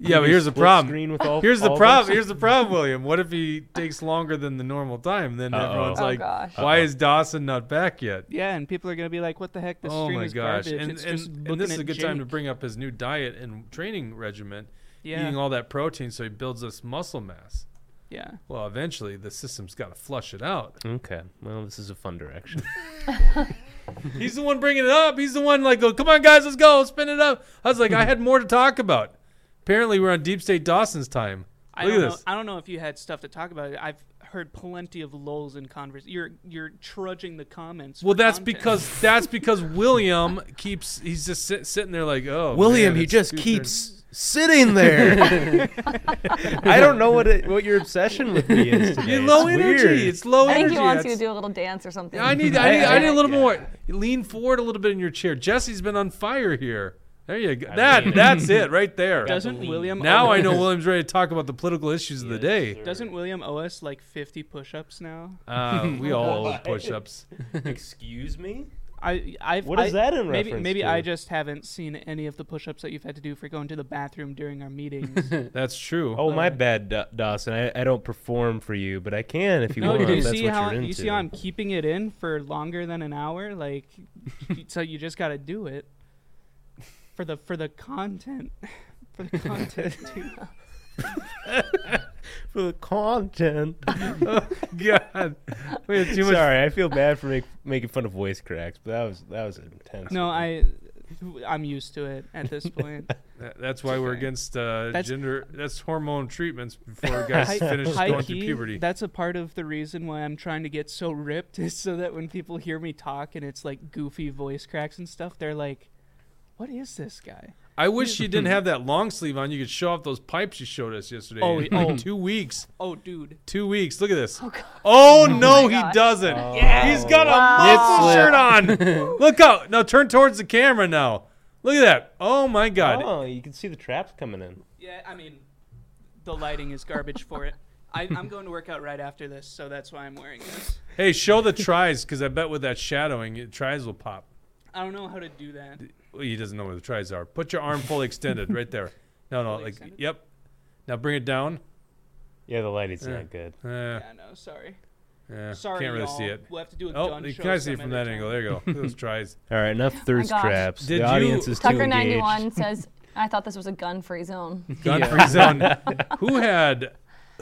[0.00, 1.10] yeah, but here's the problem.
[1.10, 2.12] With all, Here's the all of problem.
[2.14, 3.02] Here's the problem, William.
[3.02, 5.36] What if he takes longer than the normal time?
[5.36, 5.70] Then Uh-oh.
[5.70, 6.56] everyone's Oh, like, gosh.
[6.56, 8.26] why is Dawson not back yet?
[8.28, 9.80] Yeah, and people are gonna be like, "What the heck?
[9.80, 10.64] This oh stream my is gosh!
[10.66, 13.36] garbage." And, and, and this is a good time to bring up his new diet
[13.36, 14.68] and training regimen,
[15.02, 17.66] Yeah, eating all that protein so he builds this muscle mass.
[18.10, 18.32] Yeah.
[18.48, 20.76] Well, eventually the system's got to flush it out.
[20.84, 21.22] Okay.
[21.42, 22.62] Well, this is a fun direction.
[24.18, 25.18] He's the one bringing it up.
[25.18, 27.44] He's the one like, go, come on, guys, let's go, spin it up.
[27.64, 29.14] I was like, I had more to talk about.
[29.62, 31.44] Apparently, we're on Deep State Dawson's time.
[31.74, 32.10] I Look don't at know.
[32.12, 32.24] this.
[32.26, 33.76] I don't know if you had stuff to talk about.
[33.80, 36.04] I've heard plenty of lulls in converse.
[36.06, 38.02] You're you're trudging the comments.
[38.02, 38.58] Well, for that's content.
[38.58, 43.02] because that's because William keeps he's just sit, sitting there like, oh, William, man, he
[43.04, 45.68] it's just too keeps sitting there.
[46.62, 49.12] I don't know what it, what your obsession with me is today.
[49.12, 49.84] You're low It's energy.
[49.84, 49.98] weird.
[50.00, 50.52] It's low energy.
[50.52, 50.74] I think energy.
[50.74, 52.18] he wants you to do a little dance or something.
[52.20, 53.38] I need, I need, I need a little Yeah.
[53.40, 53.66] more.
[53.88, 55.34] Lean forward a little bit in your chair.
[55.34, 56.96] Jesse's been on fire here.
[57.26, 57.68] There you go.
[57.70, 58.14] I That, lean.
[58.14, 59.26] that's it right there.
[59.26, 59.58] doesn't.
[59.68, 62.82] William Now I know William's ready to talk about the political issues of the day.
[62.82, 65.38] Doesn't William owe us like 50 push-ups now?
[65.46, 67.26] Uh, we all owe push-ups.
[67.66, 68.68] Excuse me?
[69.02, 70.88] I I've What is I- that in maybe reference maybe to?
[70.88, 73.68] I just haven't seen any of the push-ups that you've had to do for going
[73.68, 75.30] to the bathroom during our meetings.
[75.52, 76.16] That's true.
[76.18, 77.52] Oh, my uh, bad, Da- Dawson.
[77.52, 80.06] I, I don't perform for you, but I can if you no, want.
[80.06, 82.42] do you That's see what how you're you see how I'm keeping it in for
[82.42, 83.54] longer than an hour?
[83.54, 83.88] Like,
[84.66, 85.86] so you just got to do it
[87.14, 88.52] for the for the content,
[89.14, 89.96] for the content.
[90.98, 91.22] too.
[92.52, 93.76] for the content.
[93.88, 94.46] oh,
[94.76, 95.36] God,
[95.86, 96.34] we had too much.
[96.34, 99.44] Sorry, I feel bad for make, making fun of voice cracks, but that was that
[99.44, 100.10] was intense.
[100.10, 100.64] No, I
[101.46, 103.10] I'm used to it at this point.
[103.38, 105.46] That- That's why we're against uh, That's- gender.
[105.50, 108.78] That's hormone treatments before guys High- finish high going through puberty.
[108.78, 111.96] That's a part of the reason why I'm trying to get so ripped is so
[111.98, 115.54] that when people hear me talk and it's like goofy voice cracks and stuff, they're
[115.54, 115.88] like,
[116.56, 119.52] "What is this guy?" I wish you didn't have that long sleeve on.
[119.52, 121.40] You could show off those pipes you showed us yesterday.
[121.42, 121.96] Oh, Like oh.
[121.96, 122.66] two weeks.
[122.80, 123.38] Oh, dude.
[123.46, 124.00] Two weeks.
[124.00, 124.40] Look at this.
[124.42, 124.50] Oh,
[124.84, 125.94] oh, oh no, my he gosh.
[125.94, 126.36] doesn't.
[126.54, 126.90] Yeah.
[126.90, 129.16] He's got a muscle shirt on.
[129.20, 129.70] Look out.
[129.70, 131.24] Now turn towards the camera now.
[131.62, 132.14] Look at that.
[132.20, 133.02] Oh, my God.
[133.04, 134.62] Oh, you can see the traps coming in.
[134.80, 135.38] Yeah, I mean,
[136.24, 137.54] the lighting is garbage for it.
[137.92, 140.78] I, I'm going to work out right after this, so that's why I'm wearing this.
[140.96, 144.26] Hey, show the tries because I bet with that shadowing, it, tries will pop.
[144.74, 145.80] I don't know how to do that.
[146.12, 147.24] Well, he doesn't know where the tries are.
[147.24, 148.90] Put your arm fully extended right there.
[149.30, 150.00] No, no, Fully like, extended?
[150.00, 150.24] yep.
[150.86, 151.60] Now bring it down.
[152.46, 153.12] Yeah, the lighting's Yeah.
[153.16, 153.52] not good.
[153.62, 154.76] Eh, Yeah, no, sorry.
[155.30, 156.16] eh, Sorry, can't really y'all.
[156.18, 156.46] see it.
[156.48, 158.04] We'll have to do a Oh, gun you show can see it some from other
[158.04, 158.14] that time.
[158.14, 158.30] angle.
[158.30, 158.72] There you go.
[158.72, 159.36] Those tries.
[159.50, 160.40] All right, enough thirst gosh.
[160.40, 160.86] traps.
[160.86, 161.90] Did the you- audience is too Tucker engaged.
[161.90, 165.06] ninety one says, "I thought this was a gun-free zone." Gun Yeah.
[165.08, 165.76] free zone.
[166.20, 166.92] who had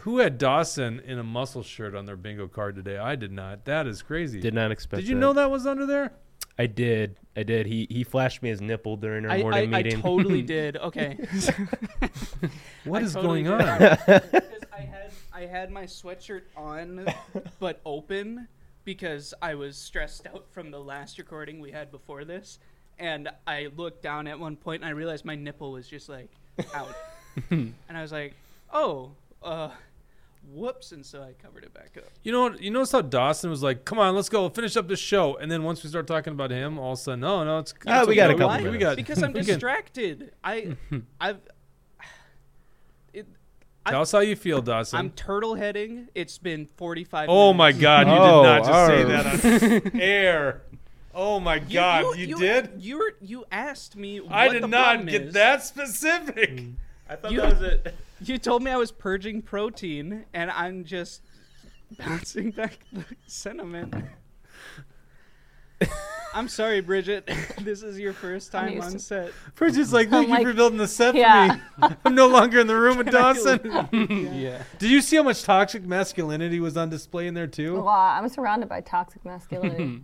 [0.01, 2.99] who had Dawson in a muscle shirt on their bingo card today?
[2.99, 3.65] I did not.
[3.67, 4.41] That is crazy.
[4.41, 5.03] Did not expect.
[5.03, 6.11] Did you know that was under there?
[6.59, 7.17] I did.
[7.37, 7.67] I did.
[7.67, 10.01] He he flashed me his nipple during our I, morning I, I meeting.
[10.01, 10.77] totally did.
[10.77, 11.19] Okay.
[12.85, 13.69] What I is totally going did.
[13.69, 13.79] on?
[14.07, 17.07] because I had I had my sweatshirt on
[17.59, 18.49] but open
[18.85, 22.59] because I was stressed out from the last recording we had before this,
[22.99, 26.31] and I looked down at one point and I realized my nipple was just like
[26.75, 26.95] out,
[27.51, 28.35] and I was like,
[28.73, 29.11] oh,
[29.43, 29.71] uh,
[30.49, 32.05] whoops, and so I covered it back up.
[32.23, 32.61] You know what?
[32.63, 35.51] You notice how Dawson was like, "Come on, let's go, finish up this show," and
[35.51, 38.01] then once we start talking about him, all of a sudden, no, no, it's, Ah,
[38.01, 38.83] it's we got a couple We minutes.
[38.83, 40.33] got Because I'm distracted.
[40.45, 40.77] I
[41.21, 41.39] I've
[43.13, 43.27] it,
[43.87, 44.99] Tell us how you feel, Dawson.
[44.99, 46.09] I'm turtle heading.
[46.15, 47.73] It's been 45 oh my.
[47.73, 50.63] God, you Oh, did not just say that on air.
[51.15, 52.71] Oh my You- God, you, did?
[52.79, 54.21] You were, you asked me.
[54.29, 55.35] I did the not get is.
[55.35, 56.63] that specific.
[57.09, 57.95] I thought You- that was it.
[58.23, 61.21] You told me I was purging protein, and I'm just
[61.99, 63.95] bouncing back the sentiment.
[66.35, 67.29] I'm sorry, Bridget.
[67.61, 69.33] this is your first time on to- set.
[69.55, 71.59] Bridget's like, thank I'm you like, for building the set yeah.
[71.79, 71.97] for me.
[72.07, 73.61] I'm no longer in the room with Dawson.
[74.33, 74.63] yeah.
[74.79, 77.75] Did you see how much toxic masculinity was on display in there too?
[77.75, 77.83] A too?
[77.83, 78.19] lot.
[78.23, 80.03] I'm surrounded by toxic masculinity.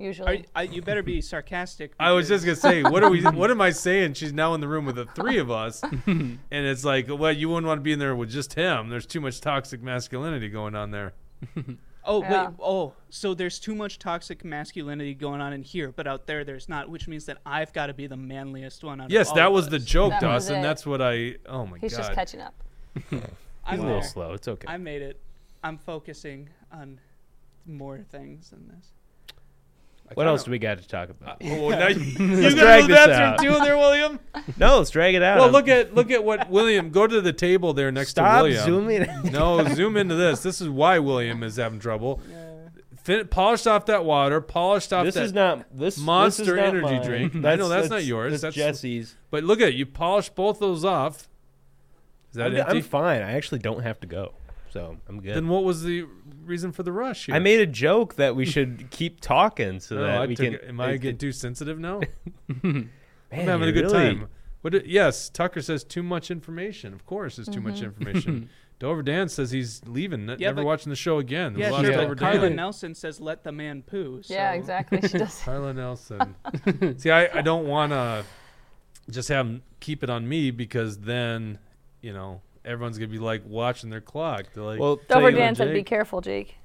[0.00, 1.92] Are, usually, I, you better be sarcastic.
[2.00, 3.22] I was just gonna say, what are we?
[3.22, 4.14] What am I saying?
[4.14, 7.48] She's now in the room with the three of us, and it's like, well, you
[7.48, 8.88] wouldn't want to be in there with just him.
[8.88, 11.12] There's too much toxic masculinity going on there.
[12.06, 12.48] Oh Yeah.
[12.48, 12.56] wait.
[12.60, 16.68] Oh, so there's too much toxic masculinity going on in here, but out there there's
[16.68, 19.00] not, which means that I've got to be the manliest one.
[19.00, 20.60] Out Yes, of all that of was the joke, That Dawson.
[20.60, 21.36] That's what I.
[21.46, 21.96] Oh my he's god.
[21.96, 22.54] He's just catching up.
[23.10, 23.22] He's
[23.64, 24.08] I'm a little there.
[24.10, 24.32] slow.
[24.34, 24.66] It's okay.
[24.68, 25.18] I made it.
[25.62, 27.00] I'm focusing on
[27.64, 28.92] more things than this.
[30.12, 31.38] What else do we got to talk about?
[31.42, 34.20] Oh, now you, you Let's gonna drag go to the this too, there, William?
[34.58, 35.38] no, let's drag it out.
[35.38, 36.90] Well, look at look at what William.
[36.90, 38.64] Go to the table there next Stop to William.
[38.64, 39.32] zooming.
[39.32, 40.42] No, zoom into this.
[40.42, 42.20] This is why William is having trouble.
[43.02, 44.40] Fin- polished off that water.
[44.40, 45.24] Polished off this that.
[45.24, 47.02] is not this Monster this is not energy mine.
[47.30, 47.44] drink.
[47.44, 48.32] I know that's not yours.
[48.40, 49.14] That's That's- Jesse's.
[49.30, 49.74] But look at it.
[49.74, 51.28] You polished both those off.
[52.30, 52.76] Is that I'm, empty?
[52.78, 53.22] I'm fine.
[53.22, 54.34] I actually don't have to go,
[54.74, 55.36] so I'm good.
[55.36, 56.04] then what was the
[56.44, 57.26] reason for the rush?
[57.26, 57.34] Here?
[57.36, 60.54] I made a joke that we should keep talking so Oh, that I we can.
[60.54, 62.00] it- Am I it- getting too sensitive now?
[62.62, 62.90] man,
[63.32, 64.28] I'm having a good really- time.
[64.62, 64.72] What?
[64.72, 66.92] Did, yes, Tucker says too much information.
[66.92, 67.84] Of course, it's too much mm-hmm.
[67.84, 68.48] information.
[68.80, 71.54] Dover Dan says he's leaving, Yeah, never but- watching the show again.
[71.56, 71.92] Yeah, sure.
[71.92, 72.56] Dover But Carla Dan.
[72.56, 74.34] Nelson says, "Let the man poo." So.
[74.34, 75.00] Yeah, exactly.
[75.08, 75.40] She does.
[75.44, 76.34] Carla Nelson.
[76.98, 78.24] See, I, I don't want to
[79.08, 81.58] just have 'em keep it on me because then,
[82.00, 84.46] you know, everyone's gonna be like watching their clock.
[84.54, 86.56] They're like, Well, tell Dover you Dan what, said, "Be careful, Jake."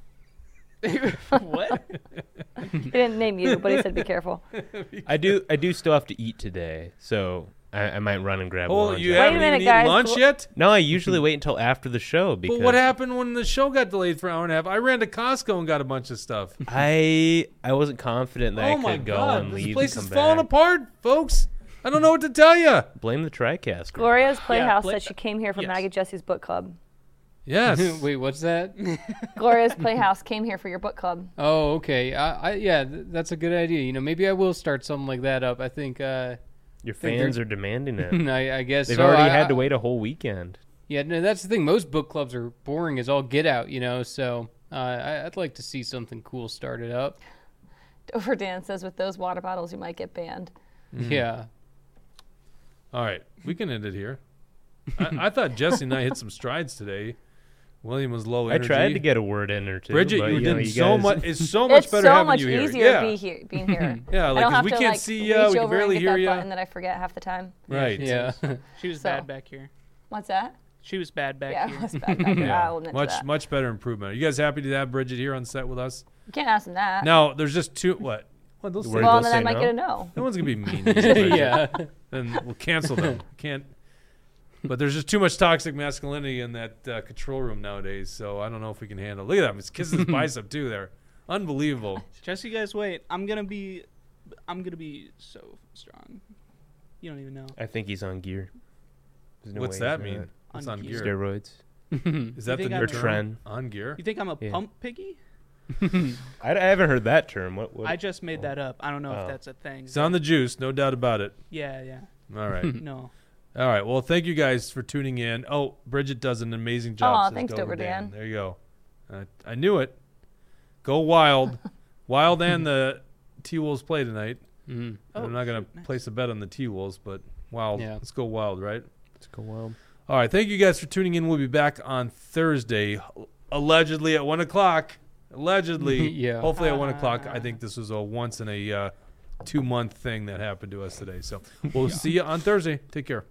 [1.42, 1.84] what?
[2.72, 4.42] He didn't name you, but he said, "Be careful."
[5.08, 5.46] I do.
[5.50, 8.86] I do still have to eat today, so I, I might run and grab oh,
[8.86, 9.02] lunch.
[9.02, 9.88] you haven't minute, even eaten guys.
[9.88, 10.48] lunch Gl- yet?
[10.56, 13.70] no, I usually wait until after the show because But what happened when the show
[13.70, 14.66] got delayed for an hour and a half?
[14.68, 16.54] I ran to Costco and got a bunch of stuff.
[16.68, 19.96] I I wasn't confident that oh I my could go god, and this leave place
[19.96, 20.46] and is come falling back.
[20.46, 21.48] apart, folks.
[21.84, 22.82] I don't know what to tell you.
[23.00, 23.94] Blame the TriCast.
[23.94, 24.04] group.
[24.06, 25.68] Gloria's Playhouse play- said she came here for yes.
[25.68, 26.74] Maggie Jesse's book club.
[27.46, 27.80] Yes.
[28.02, 28.76] Wait, what's that?
[29.38, 31.28] Gloria's Playhouse came here for your book club.
[31.38, 32.14] Oh, okay.
[32.14, 33.82] I, I yeah, th- that's a good idea.
[33.82, 35.60] You know, maybe I will start something like that up.
[35.60, 36.00] I think.
[36.02, 36.36] uh
[36.84, 38.14] Your think fans they're- are demanding it.
[38.30, 39.04] I, I guess They've so.
[39.06, 40.58] already I- had to I- wait a whole weekend.
[40.90, 41.64] Yeah, no, that's the thing.
[41.64, 43.70] Most book clubs are boring as all get out.
[43.70, 47.20] You know, so uh, I, I'd like to see something cool started up.
[48.12, 50.50] Dover Dan says, "With those water bottles, you might get banned."
[50.98, 51.46] Yeah.
[52.94, 54.20] All right, we can end it here.
[54.98, 57.16] I, I thought Jesse and I hit some strides today.
[57.84, 58.66] William was low energy.
[58.66, 59.94] I tried to get a word in or two.
[59.94, 61.24] Bridget, but, you you know, did you so guys- much.
[61.24, 62.62] It's so much it's better so having much you here.
[62.62, 64.00] easier yeah, to be here, being here.
[64.12, 64.28] yeah.
[64.28, 65.48] I Like don't 'cause have we to can't like see you.
[65.50, 66.28] We can barely hear you.
[66.28, 67.54] button that I forget half the time.
[67.70, 68.00] Right.
[68.00, 68.32] Yeah.
[68.82, 69.70] She was So- bad back here.
[70.10, 70.56] What's that?
[70.82, 71.78] She was bad back yeah, here.
[71.78, 72.40] I was bad back there.
[72.48, 72.64] Yeah.
[72.68, 73.26] I'll admit to Much that.
[73.26, 74.12] much better improvement.
[74.12, 76.04] Are you guys happy to have Bridget here on set with us?
[76.26, 77.04] You can't ask him that.
[77.04, 77.94] Now, there's just two.
[77.96, 78.29] What?
[78.62, 78.74] What?
[78.74, 79.60] Those Word well, they'll then I might no?
[79.62, 80.12] get a no.
[80.16, 80.84] no one's gonna be mean.
[80.86, 81.38] to you, Bridget.
[81.38, 81.68] yeah.
[82.12, 83.22] then we'll cancel them.
[83.38, 83.64] Can't.
[84.64, 88.50] But there's just too much toxic masculinity in that uh, control room nowadays, so I
[88.50, 89.26] don't know if we can handle.
[89.26, 90.68] Look at that, he's kissing his bicep too.
[90.70, 90.90] There,
[91.30, 92.04] unbelievable.
[92.22, 93.04] Just you guys wait.
[93.10, 93.84] I'm gonna be,
[94.50, 96.20] I'm gonna be so strong.
[97.00, 97.48] You don't even know.
[97.58, 98.52] I think he's on gear.
[99.46, 100.18] No What's that mean?
[100.20, 100.28] not.
[100.52, 101.02] What's On on gear.
[101.04, 101.16] gear?
[101.16, 101.52] Steroids.
[102.38, 103.00] Is that the new I'm- Or term?
[103.02, 103.38] trend.
[103.46, 103.96] On gear?
[103.98, 104.52] You think I'm a Yeah.
[104.52, 105.16] pump piggy?
[105.82, 107.56] I, I haven't heard that term.
[107.56, 107.76] What?
[107.76, 108.78] what I just made that up.
[108.80, 109.22] I don't know Oh.
[109.24, 109.86] if that's a thing.
[109.86, 111.34] It's on the juice, no doubt about it.
[111.50, 112.00] yeah, yeah.
[112.36, 112.64] All right.
[112.82, 113.12] No.
[113.56, 113.86] All right.
[113.86, 115.44] Well, thank you guys for tuning in.
[115.50, 117.16] Oh, Bridget does an amazing job.
[117.16, 118.12] Aw, says thanks, Dover Dan.
[118.12, 118.58] There you go.
[119.12, 119.98] Uh, I knew it.
[120.84, 121.58] Go wild.
[122.08, 123.02] wild and the
[123.44, 124.38] T Wolves play tonight.
[124.70, 124.98] Mhm.
[125.16, 125.86] Oh, I'm not gonna nice.
[125.86, 127.82] place a bet on the T Wolves, but wild.
[127.82, 127.94] Yeah.
[127.94, 128.84] Let's go wild, right?
[129.16, 129.74] Let's go wild.
[130.08, 130.30] All right.
[130.30, 131.28] Thank you guys for tuning in.
[131.28, 133.00] We'll be back on Thursday,
[133.52, 134.98] allegedly at 1 o'clock.
[135.32, 136.10] Allegedly.
[136.20, 136.42] Yeah.
[136.42, 137.28] Hopefully at 1 o'clock.
[137.28, 138.90] I think this was a once in a uh,
[139.46, 141.22] two month thing that happened to us today.
[141.22, 141.42] So
[141.74, 142.80] we'll see you on Thursday.
[142.92, 143.26] Take care.